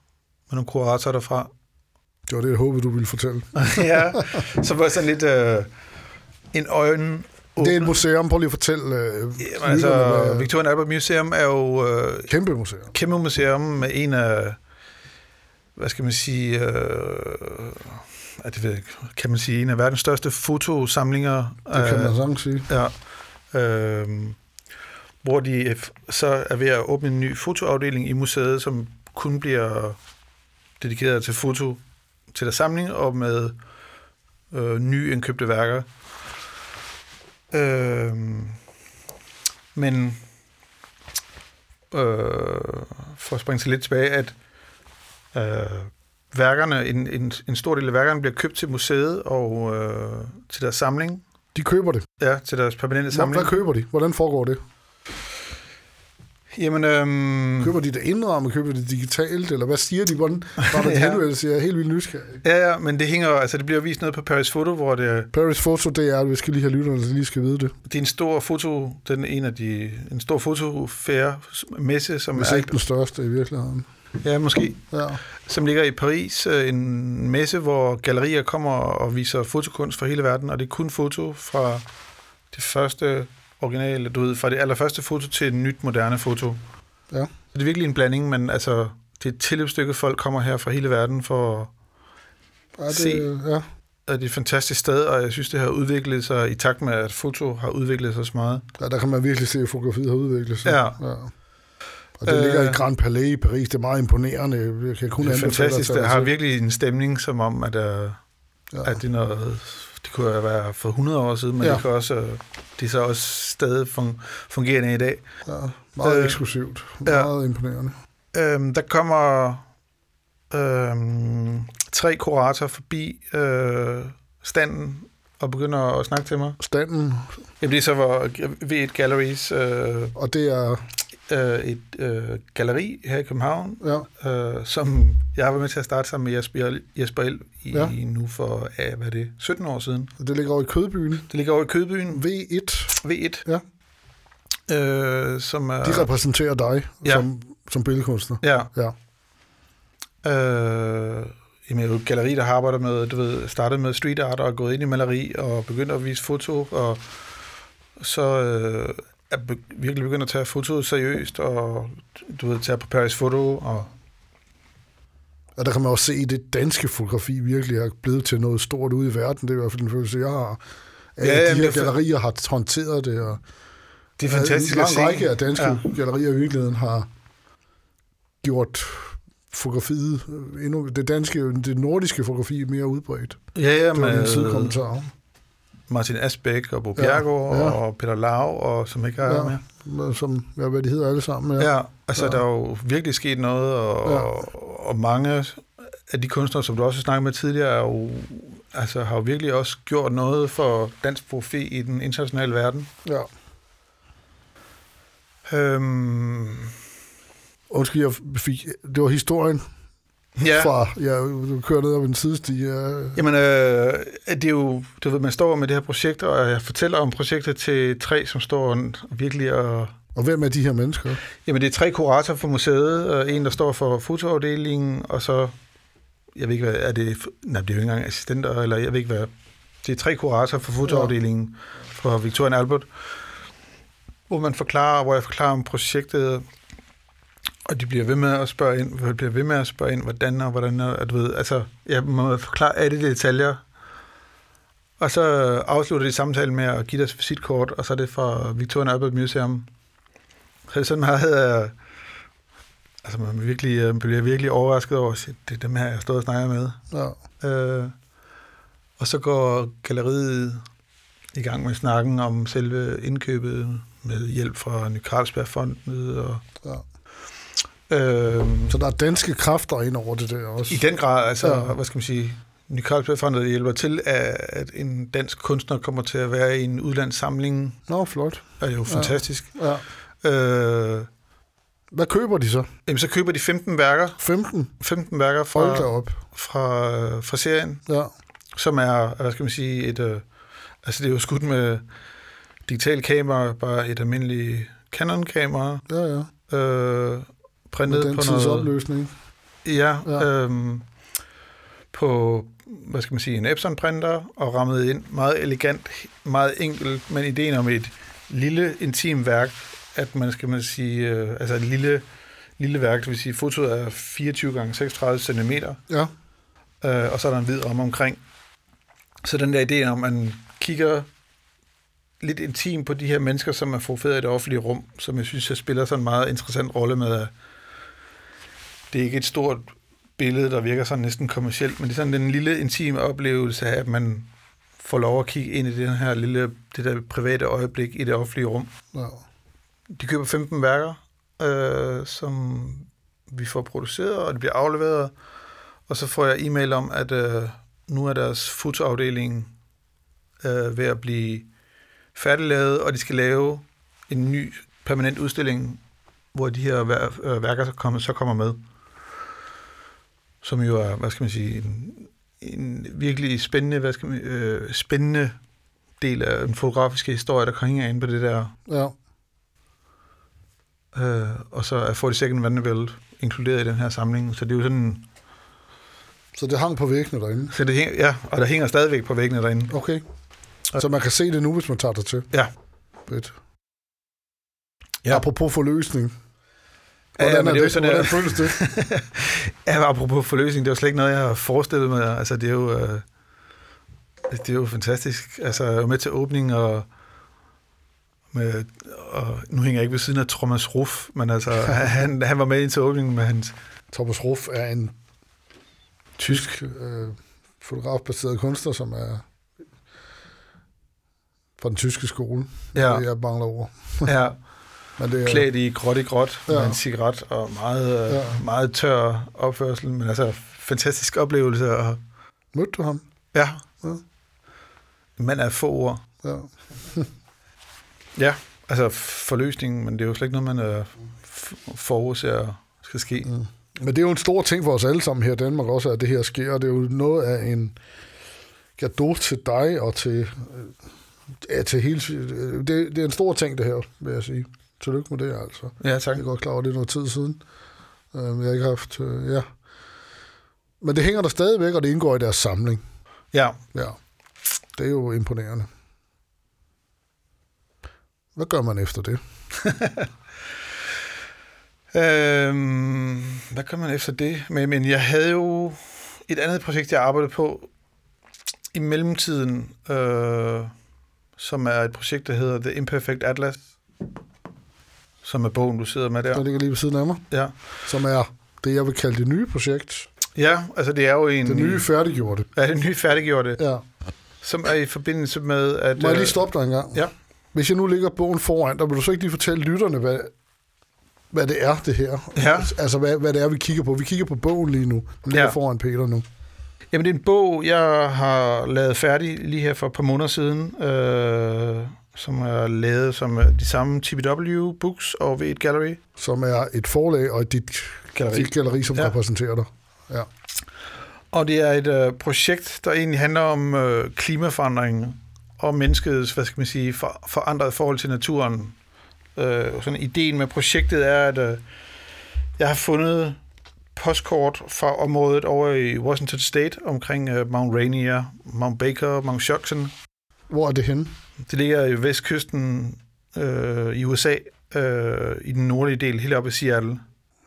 [0.51, 1.51] med nogle kuratorer derfra.
[2.31, 3.43] Det var det, jeg håbede, du ville fortælle.
[3.93, 4.13] ja,
[4.63, 5.57] så var sådan lidt øh,
[6.55, 7.25] en øjen...
[7.57, 8.29] Det er et museum.
[8.29, 8.97] Prøv lige at fortælle.
[8.97, 9.33] Øh, Jamen,
[9.63, 9.89] altså,
[10.25, 12.81] hvad- Victorian Albert Museum er jo øh, Kæmpe museum.
[12.95, 14.53] kæmpe museum med en af,
[15.75, 16.73] hvad skal man sige, øh,
[18.45, 18.81] ja, det ved jeg
[19.17, 21.57] kan man sige, en af verdens største fotosamlinger.
[21.67, 22.63] Det kan øh, man sagtens sige.
[22.71, 22.87] Ja.
[23.61, 24.09] Øh,
[25.23, 25.77] hvor de øh,
[26.11, 29.93] så er ved at åbne en ny fotoafdeling i museet, som kun bliver
[30.83, 31.79] dedikeret til foto
[32.35, 33.51] til deres samling og med
[34.53, 35.83] øh, nyindkøbte værker.
[37.55, 38.13] Øh,
[39.75, 40.19] men
[41.95, 42.01] øh,
[43.17, 44.35] for at springe til lidt tilbage, at
[45.37, 45.79] øh,
[46.37, 50.63] værkerne, en, en, en stor del af værkerne bliver købt til museet og øh, til
[50.63, 51.25] deres samling.
[51.57, 52.05] De køber det.
[52.21, 53.43] Ja, til deres permanente samling.
[53.43, 53.85] hvad køber de?
[53.91, 54.59] Hvordan foregår det?
[56.59, 58.53] Jamen, øhm, Køber de det indrammet?
[58.53, 59.53] Køber de det digitalt?
[59.53, 60.15] Eller hvad siger de?
[60.15, 60.43] Hvordan
[60.75, 60.99] var der Ja.
[61.11, 61.47] henvendelse?
[61.49, 62.25] Jeg er helt vildt nysgerrig.
[62.47, 65.07] ja, ja, men det hænger, altså det bliver vist ned på Paris Photo, hvor det,
[65.09, 67.71] er- Paris Photo, det er, vi skal lige have lytterne, der lige skal vide det.
[67.85, 71.37] det er en stor foto, den er en af de, en stor fotofære
[71.79, 73.87] messe, som Hvis er, ikke den største i virkeligheden.
[74.25, 75.07] ja, måske, Ja.
[75.47, 80.23] som ligger i Paris, øh, en messe, hvor gallerier kommer og viser fotokunst fra hele
[80.23, 81.81] verden, og det er kun foto fra
[82.57, 83.27] det første
[83.61, 86.55] originale, du ved, fra det allerførste foto til et nyt moderne foto.
[87.13, 87.19] Ja.
[87.25, 88.89] Så det er virkelig en blanding, men altså,
[89.23, 91.67] det er et tilløbsstykke, folk kommer her fra hele verden for at
[92.79, 93.09] Ja, det, Se.
[93.51, 93.57] ja.
[94.07, 96.83] Og det er et fantastisk sted, og jeg synes, det har udviklet sig i takt
[96.83, 98.61] med, at foto har udviklet sig så meget.
[98.81, 100.71] ja, der kan man virkelig se, at fotografiet har udviklet sig.
[100.71, 100.85] Ja.
[101.09, 101.15] ja.
[102.21, 102.43] Og det Øh.
[102.43, 103.69] ligger i Grand Palais i Paris.
[103.69, 104.83] Det er meget imponerende.
[104.89, 105.93] Jeg kan kun Det er fantastisk.
[105.95, 108.91] Det har virkelig en stemning, som om, at, uh, Ja.
[108.91, 109.59] at det er noget...
[110.05, 111.69] Det kunne jo være for 100 år siden, men Ja.
[111.69, 111.75] ja.
[111.75, 112.39] det, kan også, øh,
[112.81, 114.21] det er så også stadig fun-
[114.51, 115.17] fungerende i dag.
[115.49, 115.53] Ja,
[115.95, 116.85] meget Øh, eksklusivt.
[117.07, 117.23] ja.
[117.25, 117.91] Meget imponerende.
[118.37, 119.55] Øhm, der kommer
[120.55, 121.61] øhm,
[121.93, 124.05] tre kuratorer forbi øh,
[124.43, 125.01] standen
[125.41, 126.53] og begynder at snakke til mig.
[126.61, 127.15] Standen,
[127.63, 128.25] Jamen, det er så hvor
[128.65, 130.77] V1 Galleries, øh, og det er...
[131.33, 132.23] øh, et øh,
[132.55, 136.25] galleri her i København, Ja, øh, som jeg har været med til at starte sammen
[136.25, 137.89] med Jesper, Jesper El i Ja.
[138.05, 140.09] nu for, ja, hvad er det, 17 år siden.
[140.19, 141.13] det ligger over i Kødbyen.
[141.13, 143.59] Det ligger over i Kødbyen, V1, V1, Ja.
[144.77, 145.85] øh, som er...
[145.85, 147.13] de repræsenterer dig Ja.
[147.13, 148.37] som, som billedkunstner.
[148.43, 148.61] Ja.
[148.77, 148.91] Ja.
[150.27, 151.27] Øh,
[151.71, 154.19] jamen, det er jo et galleri, der har arbejdet med, du ved, startet med street
[154.19, 156.99] art og gået ind i maleri og begyndt at vise foto, og
[158.03, 158.89] så øh,
[159.31, 161.91] er be- virkelig begyndt at tage fotoet seriøst, og
[162.41, 163.85] du ved, tage på Paris Photo, og
[165.57, 168.61] Og der kan man også se, at det danske fotografi virkelig er blevet til noget
[168.61, 169.49] stort ude i verden.
[169.49, 170.61] Det er i hvert fald en følelse, jeg har.
[171.17, 173.39] At Ja, de her det er gallerier har håndteret det, og
[174.21, 175.01] det er fantastisk en lang at se.
[175.07, 175.77] række af danske Ja.
[175.97, 177.09] gallerier i virkeligheden har
[178.45, 178.81] gjort
[179.53, 183.39] fotografiet, øh, endnu, det danske, det nordiske fotografi mere udbredt.
[183.57, 185.05] Ja, ja, Det var en med sidekommentar.
[185.91, 187.63] Martin Asbæk og Bo Ja, Bjergård ja.
[187.71, 189.51] og Peter Lau, og som ikke er Ja.
[189.51, 189.59] ja.
[189.85, 190.15] med.
[190.15, 191.61] Som, ja, hvad de hedder alle sammen.
[191.61, 191.77] Ja, Ja.
[191.77, 192.31] ja altså Ja.
[192.33, 192.37] ja.
[192.39, 194.17] der er jo virkelig sket noget, og, Ja.
[194.17, 194.21] ja.
[194.23, 195.45] og, og mange
[196.13, 198.11] af de kunstnere, som du også har snakket med tidligere, er jo,
[198.75, 202.89] altså, har jo virkelig også gjort noget for dansk fotografi i den internationale verden.
[203.09, 203.21] ja.
[205.53, 206.49] Øhm,
[207.71, 209.63] Undskyld, jeg fik, det var historien
[210.47, 210.65] ja, ja.
[210.65, 212.67] fra, ja, du kører ned ad en sidesti.
[212.67, 212.91] Ja.
[213.17, 213.93] jamen, øh,
[214.29, 217.11] det er jo, du ved, man står med det her projekt, og jeg fortæller om
[217.11, 218.79] projektet til tre, som står
[219.11, 221.15] virkelig og Og hvem er de her mennesker?
[221.47, 225.49] Jamen, det er tre kuratorer for museet, og en, der står for fotoafdelingen, og så,
[226.37, 228.93] jeg ved ikke, hvad, er det, nej, det er jo ikke engang assistenter, eller jeg
[228.93, 229.27] ved ikke, hvad,
[229.87, 232.83] det er tre kuratorer for fotoafdelingen for Victorian Albert,
[234.29, 236.43] hvor man forklarer, hvor jeg forklarer om projektet,
[237.71, 240.03] og de bliver ved med at spørge ind, de bliver ved med at spørge ind,
[240.03, 243.55] hvordan og hvordan, og du ved, altså, jeg må forklare alle de detaljer,
[244.99, 245.23] og så
[245.67, 249.15] afslutter de samtalen med at give deres visitkort, og så er det fra Victorian Albert
[249.15, 249.65] Museum.
[250.65, 251.63] Så det er sådan meget...
[251.63, 251.71] Øh,
[253.05, 256.01] altså, man virkelig, øh, bliver virkelig overrasket over, at det er dem her, jeg har
[256.01, 256.71] stået og snakket med.
[256.93, 257.49] Ja.
[257.49, 257.89] Øh,
[258.99, 260.61] og så går galleriet
[261.35, 266.19] i gang med snakken om selve indkøbet med hjælp fra Ny Carlsbergfondet.
[266.19, 266.75] Og, Ja.
[267.91, 270.75] Øh, Så der er danske kræfter ind over det der også.
[270.75, 271.59] I den grad, altså, Ja.
[271.67, 271.73] ja.
[271.73, 272.33] hvad skal man sige,
[272.69, 277.79] Ny Carlsbergfondet hjælper til, at, en dansk kunstner kommer til at være i en udlandssamling.
[277.89, 278.43] Nå, flot.
[278.61, 279.45] Det er jo fantastisk.
[280.25, 280.31] Ja.
[280.31, 281.05] Øh,
[281.93, 282.65] Hvad køber de så?
[282.89, 284.71] jamen, så køber de 15 værker, 15?
[284.83, 286.11] 15 værker fra, op.
[286.37, 288.03] fra, øh, fra serien, Ja.
[288.57, 290.21] som er, hvad skal man sige, et, øh,
[290.87, 291.79] altså det er jo skudt med,
[292.69, 294.59] digitalt kamera, bare et almindeligt
[294.93, 296.23] Canon-kamera, Ja,
[296.53, 296.57] ja.
[296.59, 297.23] øh,
[297.71, 298.61] printet den på tids noget...
[298.61, 299.11] opløsning.
[299.67, 300.25] Ja, Ja.
[300.25, 300.83] Øhm,
[301.93, 305.89] på, hvad skal man sige, en Epson-printer, og rammet ind meget elegant,
[306.25, 307.91] meget enkelt, men ideen om et
[308.29, 309.51] lille, intim værk,
[309.97, 312.03] at man skal man sige, øh, altså et lille,
[312.59, 315.53] lille værk, det vil sige, fotoet er 24 gange 36 cm,
[315.91, 316.07] Ja,
[316.85, 318.19] øh, og så er der en hvid ramme omkring.
[319.25, 321.03] Så den der idé om, at man kigger
[322.21, 325.27] lidt intim på de her mennesker, som er fotograferet i det offentlige rum, som jeg
[325.27, 327.29] synes, jeg spiller sådan en meget interessant rolle med, at
[328.93, 329.59] det er ikke et stort
[330.17, 333.81] billede, der virker sådan næsten kommercielt, men det er sådan den lille intime oplevelse af,
[333.81, 334.25] at man
[334.81, 338.15] får lov at kigge ind i den her lille, det der private øjeblik i det
[338.15, 338.69] offentlige rum.
[338.95, 339.07] ja.
[340.01, 341.07] De køber 15 værker,
[341.43, 342.63] øh, som
[343.33, 345.11] vi får produceret, og det bliver afleveret.
[345.89, 347.43] Og så får jeg e-mail om, at øh,
[347.89, 349.49] nu er deres fotoafdeling
[350.45, 351.41] øh, ved at blive
[352.17, 353.61] færdiglavet, og de skal lave
[354.11, 355.81] en ny permanent udstilling,
[356.33, 358.55] hvor de her vær- øh, værker så kommer, så kommer med.
[360.43, 361.95] Som jo er, hvad skal man sige, en,
[362.41, 365.31] en virkelig spændende, hvad skal man, øh, spændende
[366.03, 368.89] del af den fotografiske historie, der hænger inde på det der ja.
[370.97, 374.37] Øh, og så er 42nd Vanderbilt inkluderet i den her samling.
[374.37, 375.05] Så det er jo sådan...
[376.39, 377.53] Så det hang på væggene derinde.
[377.53, 379.75] Så det hænger, ja, og der hænger stadigvæk på væggene derinde.
[379.75, 380.01] Okay.
[380.65, 382.23] Så man kan se det nu, hvis man tager det til.
[382.33, 382.47] Ja.
[383.09, 383.35] Fedt.
[385.05, 385.17] Ja.
[385.17, 386.13] Apropos forløsning.
[387.21, 387.73] Ja, Hvordan, men er det er jo det?
[387.73, 388.51] sådan, Hvordan føles det?
[389.67, 392.19] ja, apropos forløsning, det var slet ikke noget, jeg har forestillet mig.
[392.19, 392.79] Altså, det er jo...
[392.79, 393.01] Øh,
[394.31, 395.39] det er jo fantastisk.
[395.43, 396.83] Altså, jeg jo med til åbning, og,
[398.33, 398.65] med,
[399.11, 401.51] og nu hænger jeg ikke ved siden af Thomas Ruff, men altså,
[401.99, 403.55] han, han var med ind til åbningen med hans
[403.93, 404.91] Thomas Ruff er en
[406.19, 407.09] tysk øh,
[407.63, 409.19] fotografbaseret kunstner, som er
[411.63, 412.45] fra den tyske skole.
[412.75, 412.97] Ja.
[412.97, 413.71] Det jeg mangler ord.
[414.07, 414.29] ja,
[415.01, 416.53] Men det er, klædt i gråt i gråt, ja.
[416.53, 418.25] Med en cigaret og meget, øh, Ja.
[418.45, 421.77] meget tør opførsel, men altså fantastisk oplevelse.
[421.77, 421.97] Og,
[422.55, 423.01] Mødte du ham?
[423.35, 423.49] ja.
[423.85, 423.89] Ja.
[425.19, 426.03] En mand af få ord.
[426.25, 426.37] Ja.
[428.19, 428.35] Ja,
[428.69, 430.85] altså forløsningen, men det er jo slet ikke noget, man øh,
[431.75, 433.23] forudser skal ske.
[433.27, 433.45] Mm.
[433.81, 435.91] Men det er jo en stor ting for os alle sammen her i Danmark også,
[435.91, 436.59] at det her sker.
[436.59, 437.79] Det er jo noget af en
[438.77, 440.27] gave til dig og til, øh,
[441.51, 442.01] ja, til hele...
[442.11, 444.45] øh, Det, det er en stor ting, det her, vil jeg sige.
[444.81, 445.69] Tillykke med det, altså.
[445.85, 446.17] Ja, tak.
[446.17, 447.43] Jeg er godt klar over, det er noget tid siden.
[448.15, 449.01] Øh, Jeg har ikke haft...
[449.01, 449.43] øh, Ja.
[450.83, 452.85] Men det hænger der stadigvæk, og det indgår i deres samling.
[453.35, 453.87] Ja, Ja.
[454.79, 455.65] Det er jo imponerende.
[458.35, 459.19] Hvad gør man efter det?
[461.97, 463.23] Øhm,
[463.53, 464.45] hvad gør man efter det?
[464.51, 465.73] Men, men jeg havde jo
[466.29, 467.69] et andet projekt, jeg arbejdede på
[468.75, 470.61] i mellemtiden, øh,
[471.37, 473.57] som er et projekt, der hedder The Imperfect Atlas,
[475.31, 476.43] som er bogen, du sidder med Der der.
[476.45, 477.17] ligger lige ved siden af mig.
[477.33, 477.47] Ja,
[477.89, 478.33] Som er
[478.65, 480.09] det, jeg vil kalde det nye projekt.
[480.37, 481.47] ja altså det er jo en...
[481.47, 482.45] Det nye færdiggjorte.
[482.57, 483.77] Ja, det nye færdiggjorte, Ja.
[484.43, 486.03] som er i forbindelse med, at...
[486.03, 486.97] Må jeg øh, lige stoppe dig en gang?
[486.97, 487.07] Ja.
[487.53, 490.19] Hvis jeg nu lægger bogen foran dig, vil du så ikke lige fortælle lytterne, hvad,
[491.31, 492.33] hvad det er, det her?
[492.37, 492.57] Ja.
[492.79, 493.95] Altså, hvad, hvad det er, vi kigger på.
[493.95, 495.03] Vi kigger på bogen lige nu.
[495.25, 495.51] Den ligger Ja.
[495.51, 496.23] foran Peter nu.
[496.93, 500.27] Jamen, det er en bog, jeg har lavet færdig lige her for et par måneder
[500.29, 501.77] siden, øh,
[502.21, 505.95] som er lavet som øh, de samme TBW Books og V1 Gallery.
[506.17, 507.71] Som er et forlag og et dit
[508.15, 508.43] Galleri.
[508.43, 509.07] dit galleri, som Ja.
[509.07, 509.65] repræsenterer dig.
[510.11, 510.23] Ja.
[511.33, 515.17] Og det er et øh, projekt, der egentlig handler om øh, klimaforandring
[515.59, 518.75] og menneskets, hvad skal man sige, for, forandret forhold til naturen.
[519.37, 521.57] Øh, sådan ideen med projektet er, at øh,
[522.59, 523.35] jeg har fundet
[524.05, 529.93] postkort fra området over i Washington State omkring øh, Mount Rainier, Mount Baker, Mount Shocking.
[530.49, 531.07] Hvor er det henne?
[531.51, 532.95] Det ligger i vestkysten
[533.37, 534.37] øh, i USA,
[534.75, 537.01] øh, i den nordlige del, helt oppe i Seattle.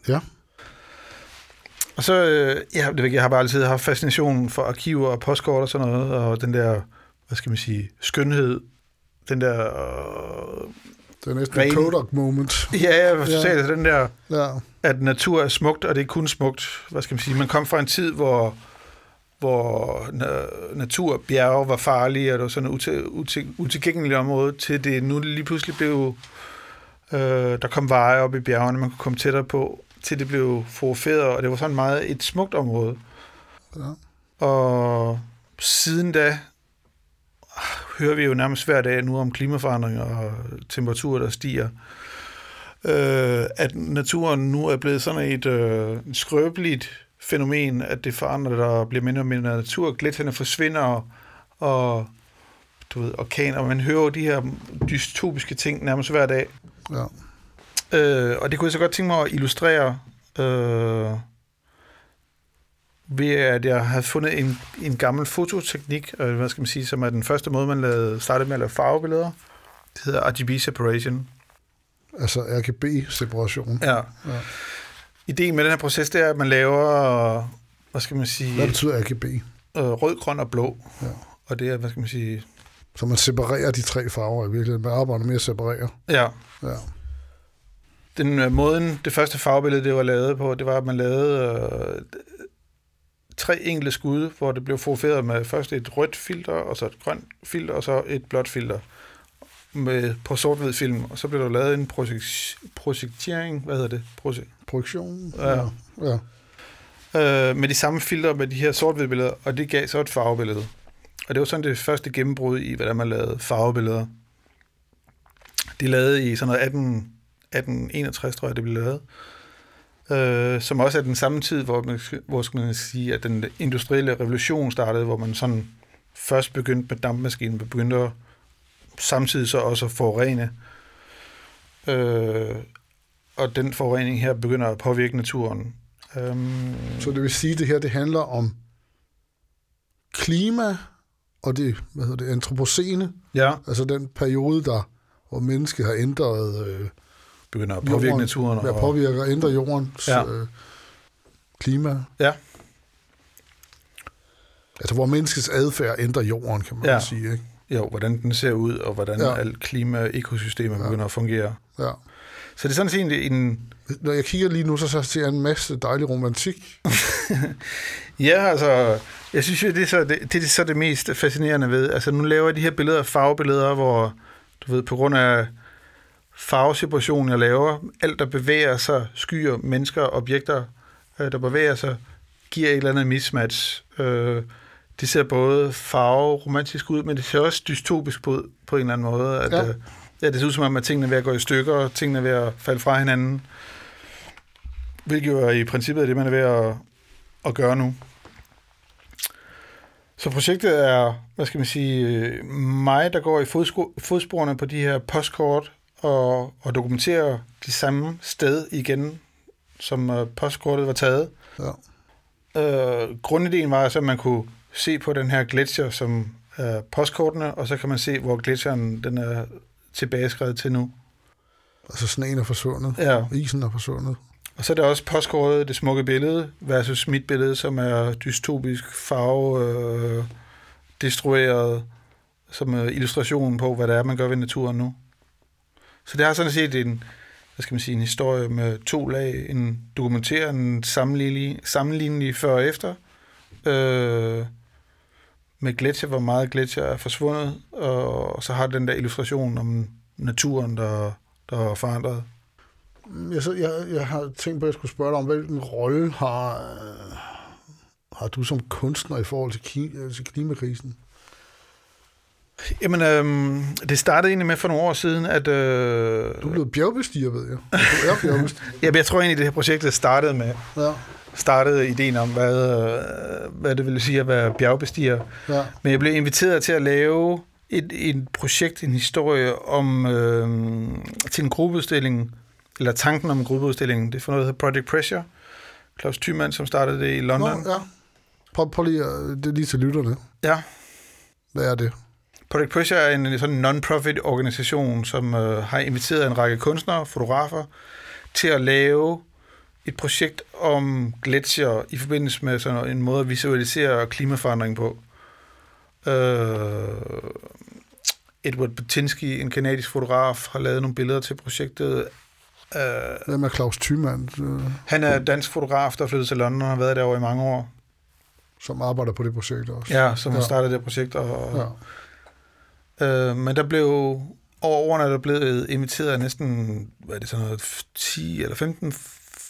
[0.07, 0.19] Ja.
[1.95, 5.07] Og så, øh, ja, det ved jeg, jeg har bare altid haft fascination for arkiver
[5.07, 6.81] og postkort og sådan noget, og den der,
[7.27, 8.59] hvad skal man sige, skønhed,
[9.29, 10.67] den der, øh,
[11.25, 12.67] Det er næsten Ren- en Kodak moment.
[12.83, 13.49] ja, ja, ja.
[13.55, 13.67] Ja.
[13.67, 14.49] den der, Ja.
[14.83, 17.65] at natur er smukt, og det er kun smukt, hvad skal man sige, man kom
[17.65, 18.55] fra en tid, hvor
[19.43, 25.03] hvor na- natur, bjerge var farlige, og det var sådan et utilgængeligt område, til det
[25.03, 26.15] nu lige pludselig blev,
[27.11, 27.19] øh,
[27.61, 31.23] der kom veje op i bjergene, man kunne komme tættere på, til det blev forfærdet,
[31.23, 32.95] og det var sådan meget et smukt område.
[33.75, 34.45] Ja.
[34.45, 35.19] Og
[35.59, 36.39] siden da
[37.99, 40.31] hører vi jo nærmest hver dag nu om klimaforandringer og
[40.69, 41.69] temperaturer, der stiger.
[42.85, 48.85] Øh, at naturen nu er blevet sådan et øh, skrøbeligt fænomen, at det forandrer, der
[48.85, 49.91] bliver mindre og mindre natur.
[49.91, 51.07] Glætterne forsvinder,
[51.59, 52.07] og
[52.89, 54.41] du ved, orkaner, og man hører jo de her
[54.89, 56.47] dystopiske ting nærmest hver dag.
[56.91, 57.03] Ja.
[57.97, 59.99] Øh, og det kunne jeg så godt tænke mig at illustrere
[60.39, 61.11] øh,
[63.07, 67.03] ved, at jeg havde fundet en, en gammel fototeknik, øh, hvad skal man sige, som
[67.03, 69.31] er den første måde, man lavede, startede med at lave farvebilleder.
[69.93, 71.27] Det hedder RGB separation.
[72.19, 73.79] Altså RGB-separation.
[73.81, 73.95] Ja.
[73.95, 74.01] Ja.
[75.27, 77.49] Ideen med den her proces, det er, at man laver,
[77.91, 79.23] hvad skal man sige, Hvad betyder RGB?
[79.77, 80.77] øh, rød, grøn og blå.
[81.01, 81.07] Ja.
[81.45, 82.43] Og det er, hvad skal man sige,
[82.95, 84.81] Så man separerer de tre farver i virkeligheden.
[84.81, 85.89] Man arbejder med at separere.
[86.09, 86.27] ja,
[86.63, 86.75] Ja.
[88.17, 91.39] den øh, måden, det første farvebillede, det var lavet på, det var, at man lavede
[91.97, 92.01] øh,
[93.37, 96.99] tre enkelte skud, hvor det blev fotograferet med først et rødt filter, og så et
[97.03, 98.79] grønt filter, og så et blåt filter
[99.73, 101.03] med, på sort-hvid film.
[101.03, 104.03] Og så blev der lavet en projek- projektering, hvad hedder det?
[104.21, 105.33] Proje- Projektion.
[105.37, 105.49] Ja.
[106.01, 106.17] Ja.
[107.13, 107.49] ja.
[107.49, 110.09] øh, med de samme filtre med de her sort-hvide billeder, og det gav så et
[110.09, 110.65] farvebillede.
[111.29, 114.05] Og det var sådan det første gennembrud i, hvordan man lavede farvebilleder.
[115.79, 116.87] De lavede i sådan noget 18,
[117.51, 118.99] 1861, tror jeg, det blev lavet.
[120.11, 123.45] Øh, som også er den samme tid, hvor man, hvor skal man sige, at den
[123.59, 125.67] industrielle revolution startede, hvor man sådan
[126.15, 128.09] først begyndte med dampmaskinen, begyndte at
[128.99, 130.51] samtidig så også at forurene.
[131.87, 132.55] Øh,
[133.35, 135.75] og den forurening her begynder at påvirke naturen.
[136.17, 138.55] Øhm, Så det vil sige, at det her det handler om
[140.13, 140.77] klima
[141.41, 144.89] og det, hvad hedder det, antropocene, ja, altså den periode, der,
[145.29, 146.89] hvor mennesket har ændret, øh,
[147.51, 148.59] begynder at påvirke Jorden, naturen.
[148.59, 150.25] Og, påvirker og ændrer jordens Ja.
[150.25, 150.47] øh,
[151.59, 152.03] klima.
[152.19, 152.33] Ja.
[154.79, 156.93] Altså hvor menneskets adfærd ændrer jorden, kan man Ja.
[156.93, 156.99] ja.
[156.99, 157.31] sige.
[157.31, 157.43] Ikke?
[157.77, 159.35] Jo, hvordan den ser ud, og hvordan ja.
[159.35, 160.83] Alt klima og ekosystemer Ja.
[160.83, 161.55] begynder at fungere.
[161.79, 161.91] Ja.
[162.55, 163.59] Så det er sådan set en...
[164.01, 166.79] Når jeg kigger lige nu, så, så ser jeg en masse dejlig romantik.
[168.19, 168.99] Ja, altså,
[169.33, 171.89] jeg synes jo, det er, så, det, det er så det mest fascinerende ved.
[171.91, 174.13] Altså, nu laver jeg de her billeder, farvebilleder, hvor,
[174.61, 175.47] du ved, på grund af
[176.35, 180.63] farveseparationen, jeg laver, alt, der bevæger sig, skyer, mennesker, objekter,
[181.19, 181.95] øh, der bevæger sig,
[182.51, 183.83] giver et eller andet mismatch.
[183.99, 184.43] Øh,
[185.01, 188.93] det ser både farve romantisk ud, men det ser også dystopisk ud på en eller
[188.93, 189.39] anden måde.
[189.41, 189.67] At, Ja.
[189.67, 189.75] øh,
[190.21, 191.93] ja, det ser ud som om, at tingene er ved at gå i stykker, og
[191.93, 193.45] tingene er ved at falde fra hinanden.
[195.05, 196.75] Hvilket jo er i princippet er det, man er ved at,
[197.45, 197.95] at gøre nu.
[200.17, 202.43] Så projektet er, hvad skal man sige,
[202.83, 205.71] mig, der går i fodsko- fodsporene på de her postkort
[206.01, 209.19] og, og dokumenterer de samme sted igen,
[209.79, 211.29] som øh, postkortet var taget.
[211.59, 211.71] Ja.
[212.61, 217.55] Øh, grundideen var så, at man kunne se på den her gletsjer, som er postkortene,
[217.55, 219.45] og så kan man se, hvor gletsjeren den er
[219.93, 220.91] tilbageskrevet til nu.
[221.89, 222.95] Altså sådan en er forsvundet.
[222.97, 223.23] Ja.
[223.31, 224.15] Isen er forsvundet.
[224.55, 228.95] Og så er der også postkortet, det smukke billede, versus mit billede, som er dystopisk
[228.95, 229.69] farve,
[230.19, 230.23] øh,
[231.01, 231.83] destrueret,
[232.51, 234.95] som er illustration på, hvad det er, man gør ved naturen nu.
[236.05, 237.03] Så det har sådan set en,
[237.55, 242.53] hvad skal man sige, en historie med to lag, en dokumenterer, en sammenlignelig, sammenlignelig før
[242.53, 242.93] og efter,
[243.65, 244.45] øh,
[245.63, 249.87] med gletsjer, hvor meget gletsjer er forsvundet, og så har den der illustration om
[250.17, 251.11] naturen, der,
[251.49, 252.23] der er forandret.
[253.31, 256.11] Jeg, så, jeg, jeg har tænkt på, at jeg skulle spørge dig om, hvilken rolle
[256.11, 257.17] har, øh,
[258.17, 260.95] har du som kunstner i forhold til, øh, til klimakrisen?
[262.81, 265.47] Jamen, øhm, det startede egentlig med for nogle år siden, at...
[265.47, 267.57] Øh, Du blevet bjergbestiger, ved jeg.
[267.71, 268.71] Du er bjergbestiger.
[268.83, 270.93] ja, jeg tror egentlig, det her projekt startede med Ja,
[271.35, 275.19] startede ideen om, hvad, øh, hvad det ville sige at være bjergbestiger.
[275.49, 275.63] ja.
[275.83, 280.47] Men jeg blev inviteret til at lave et, et projekt, en historie om øh,
[281.31, 282.35] til en gruppeudstilling,
[282.79, 284.11] eller tanken om en gruppeudstilling.
[284.11, 285.23] Det er for noget, der hedder Project Pressure.
[286.01, 287.63] Claus Thymann, som startede det i Nå, London.
[287.67, 287.75] ja.
[288.53, 290.15] Prøv, prøv lige, det er lige til lytterne.
[290.43, 290.61] ja.
[291.53, 291.91] Hvad er det?
[292.49, 297.63] Project Pressure er en sådan non-profit organisation, som øh, har inviteret en række kunstnere, fotografer,
[298.33, 299.21] til at lave
[299.85, 304.97] et projekt om gletsjer i forbindelse med sådan en måde at visualisere klimaforandring på.
[306.07, 306.87] Øh,
[308.43, 312.07] Edward Batinsky, en kanadisk fotograf, har lavet nogle billeder til projektet.
[312.75, 312.81] Øh,
[313.27, 314.29] Hvem er Claus Thymann,
[314.87, 317.43] han er dansk fotograf, der er flyttet til London og har været derovre i mange
[317.43, 317.69] år.
[318.61, 319.93] som arbejder på det projekt også?
[319.93, 320.45] Ja, som har Ja.
[320.45, 321.15] startet det projekt.
[321.15, 321.73] Og,
[322.99, 323.05] ja.
[323.07, 323.85] Øh, men der blev
[324.61, 328.55] over årene er der blevet inviteret af næsten hvad er det, sådan noget, 10 eller
[328.55, 328.93] 15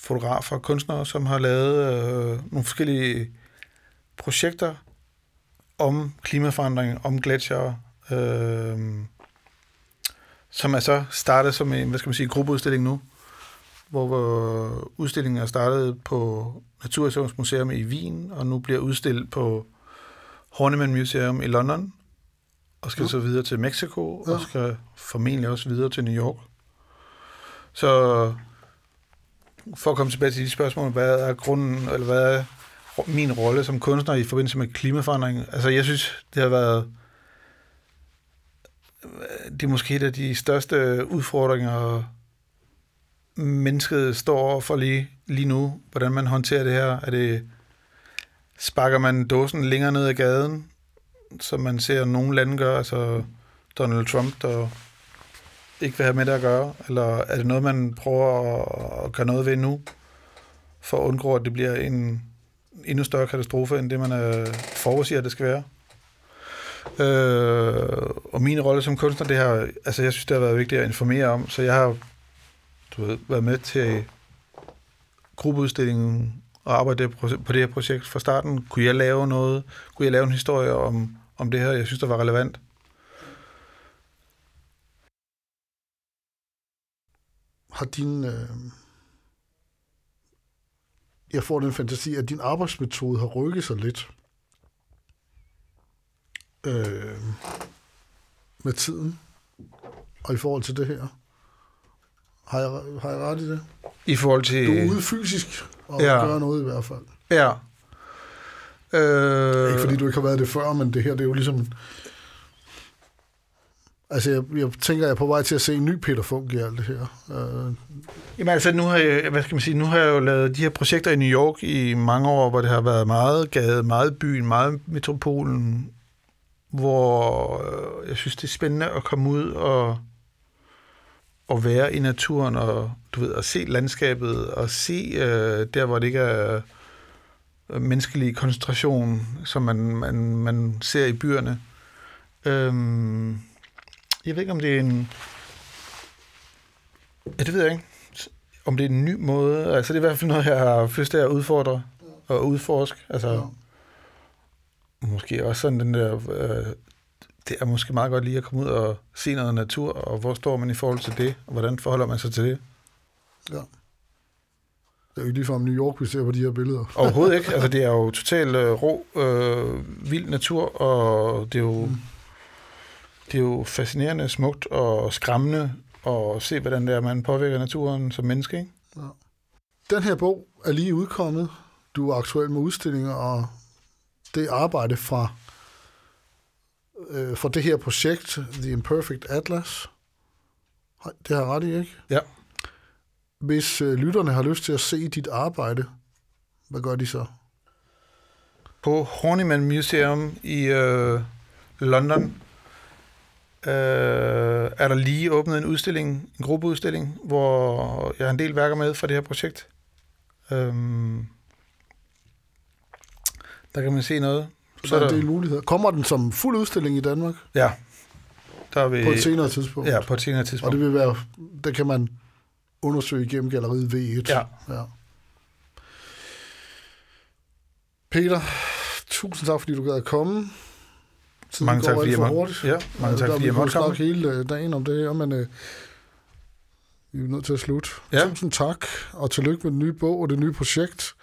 [0.04, 3.32] fotografer og kunstnere, som har lavet øh, nogle forskellige
[4.18, 4.76] projekter
[5.78, 7.78] om klimaforandring, om gletsjere,
[8.12, 8.80] øh,
[10.50, 13.02] som er så startet som en, hvad skal man sige, gruppeudstilling nu,
[13.90, 16.52] hvor udstillingen er startet på
[16.84, 19.66] Naturhistorisk Museum i Wien, og nu bliver udstillet på
[20.52, 21.94] Horniman Museum i London,
[22.82, 23.08] og skal ja.
[23.10, 24.34] så videre til Mexico, Ja.
[24.34, 26.38] og skal formentlig også videre til New York.
[27.74, 28.34] Så
[29.76, 32.44] for at komme tilbage til de spørgsmål, hvad er grunden, eller hvad er
[33.08, 35.40] min rolle som kunstner i forbindelse med klimaforandring?
[35.52, 36.88] Altså, jeg synes, det har været
[39.04, 42.04] øh, det er måske et af de største udfordringer,
[43.36, 45.82] mennesket står over for lige, lige nu.
[45.92, 47.00] Hvordan man håndterer det her.
[47.04, 47.50] Er det,
[48.60, 50.68] sparker man dåsen længere ned ad gaden,
[51.42, 53.24] som man ser nogle lande gør, altså
[53.78, 54.70] Donald Trump, der
[55.84, 56.74] ikke vil have med det at gøre?
[56.88, 59.82] Eller er det noget, man prøver at- gøre noget ved nu,
[60.82, 62.22] for at undgå, at det bliver en
[62.86, 65.64] endnu større katastrofe, end det, man øh, forudsiger, det skal være?
[67.00, 70.82] Øh, og min rolle som kunstner, det har, altså jeg synes, det har været vigtigt
[70.82, 71.96] at informere om, så jeg har
[72.98, 74.04] du ved, været med til
[75.36, 76.34] gruppeudstillingen
[76.66, 78.66] og arbejde på det her projekt fra starten.
[78.70, 79.64] Kunne jeg lave noget?
[79.96, 82.60] Kunne jeg lave en historie om, om det her, jeg synes, der var relevant?
[87.74, 88.24] Har din...
[88.24, 88.50] Øh...
[91.34, 94.10] Jeg får den fantasi, at din arbejdsmetode har rykket sig lidt.
[96.66, 97.18] Øh...
[98.64, 99.20] Med tiden.
[100.24, 101.08] Og i forhold til det her.
[102.46, 102.70] Har jeg,
[103.02, 103.62] har jeg ret i det?
[104.06, 104.68] I forhold til...
[104.68, 106.26] Du er ude fysisk og Ja.
[106.26, 107.00] gør noget i hvert fald.
[107.30, 107.52] Ja.
[108.94, 111.34] Øh, Ikke fordi du ikke har været det før, men det her, det er jo
[111.34, 111.68] ligesom...
[114.14, 116.54] Altså, jeg, jeg tænker, jeg er på vej til at se en ny Peter Funk
[116.54, 117.24] i alt det her.
[117.32, 117.74] Øh,
[118.38, 120.62] Jamen altså, nu har, jeg, hvad skal man sige, nu har jeg jo lavet de
[120.62, 124.18] her projekter i New York i mange år, hvor det har været meget gade, meget
[124.18, 125.90] byen, meget metropolen,
[126.70, 127.58] hvor
[128.02, 129.98] øh, jeg synes, det er spændende at komme ud og,
[131.48, 136.00] og være i naturen, og du ved, at se landskabet, og se øh, der, hvor
[136.00, 136.62] det ikke er
[137.70, 141.60] øh, menneskelig koncentration, som man, man, man ser i byerne.
[142.46, 142.74] Øh,
[144.26, 145.10] jeg ved ikke, om det er en...
[147.40, 147.86] Ja, det ved jeg ikke
[148.66, 149.76] om det er en ny måde.
[149.76, 151.84] Altså, det er i hvert fald noget, jeg har lyst til at udfordre
[152.28, 153.00] og udforske.
[153.10, 155.08] Altså, ja.
[155.08, 156.16] måske også sådan den der...
[156.16, 156.66] Øh,
[157.48, 160.34] det er måske meget godt lige at komme ud og se noget natur, og hvor
[160.34, 162.60] står man i forhold til det, og hvordan forholder man sig til det?
[163.52, 163.62] ja.
[165.16, 166.86] Det er jo ikke ligefrem New York, vi ser på de her billeder.
[166.96, 167.52] Overhovedet ikke.
[167.54, 171.98] Altså, det er jo totalt øh, rå, øh, vild natur, og det er jo, Mm.
[173.26, 175.74] Det er jo fascinerende, smukt og skræmmende
[176.08, 178.60] at se, hvordan det er, man påvirker naturen som menneske.
[178.60, 178.72] Ikke?
[179.90, 181.50] Den her bog er lige udkommet.
[181.96, 183.48] Du er aktuel med udstillinger, og
[184.36, 185.34] det arbejde fra,
[187.10, 189.90] øh, fra det her projekt, The Imperfect Atlas.
[191.28, 191.98] Det har ret i, ikke?
[192.10, 192.20] Ja.
[193.40, 195.86] Hvis øh, lytterne har lyst til at se dit arbejde,
[196.70, 197.26] hvad gør de så?
[198.84, 201.22] På Horniman Museum i øh,
[201.80, 202.42] London
[203.68, 206.10] øh, er der lige åbnet en udstilling,
[206.40, 209.68] en gruppeudstilling, hvor jeg har en del værker med fra det her projekt.
[210.52, 211.28] Øhm,
[213.76, 214.48] der kan man se noget.
[214.86, 215.62] Så der er en del muligheder.
[215.62, 217.72] Kommer den som fuld udstilling i Danmark Ja,
[218.74, 219.90] der er vi, på et senere tidspunkt?
[219.90, 220.74] Ja, på et senere Og tidspunkt.
[220.74, 221.16] det vil være,
[221.64, 222.10] det kan man
[222.82, 224.24] undersøge igennem galleriet V1.
[224.34, 224.42] Ja.
[224.74, 224.84] ja.
[228.10, 228.42] Peter,
[229.08, 230.50] tusind tak, fordi du gad at komme.
[231.54, 232.64] Tiden Mange går tak, fordi alt for måtte- hurtigt.
[232.64, 233.96] Ja, mange tak, fordi jeg måtte komme.
[233.96, 235.48] hele øh, dagen om det her, men øh,
[237.12, 237.90] vi er nødt til at slutte.
[238.12, 238.30] Ja.
[238.30, 241.16] Tusind tak, og tillykke med den nye bog og det nye projekt.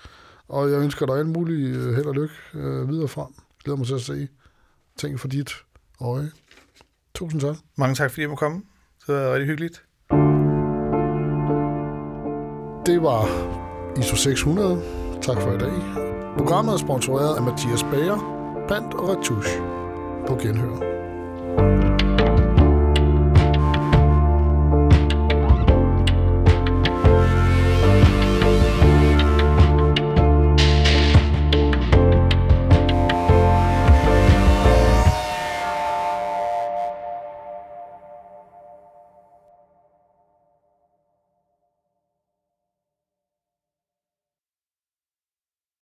[0.49, 3.27] Og jeg ønsker dig alt muligt øh, held og lykke øh, videre frem.
[3.65, 4.29] Glæder mig til at se
[4.99, 5.51] ting for dit
[6.01, 6.31] øje.
[7.15, 7.57] Tusind tak.
[7.77, 8.63] Mange tak, fordi jeg må komme.
[9.07, 9.83] Det var rigtig hyggeligt.
[12.87, 13.25] Det var
[13.99, 14.83] ISO 600.
[15.23, 15.73] Tak for i dag.
[16.39, 18.19] Programmet er sponsoreret af Mathias Bager,
[18.69, 19.80] Pant og Retouche.
[20.27, 22.00] På genhør.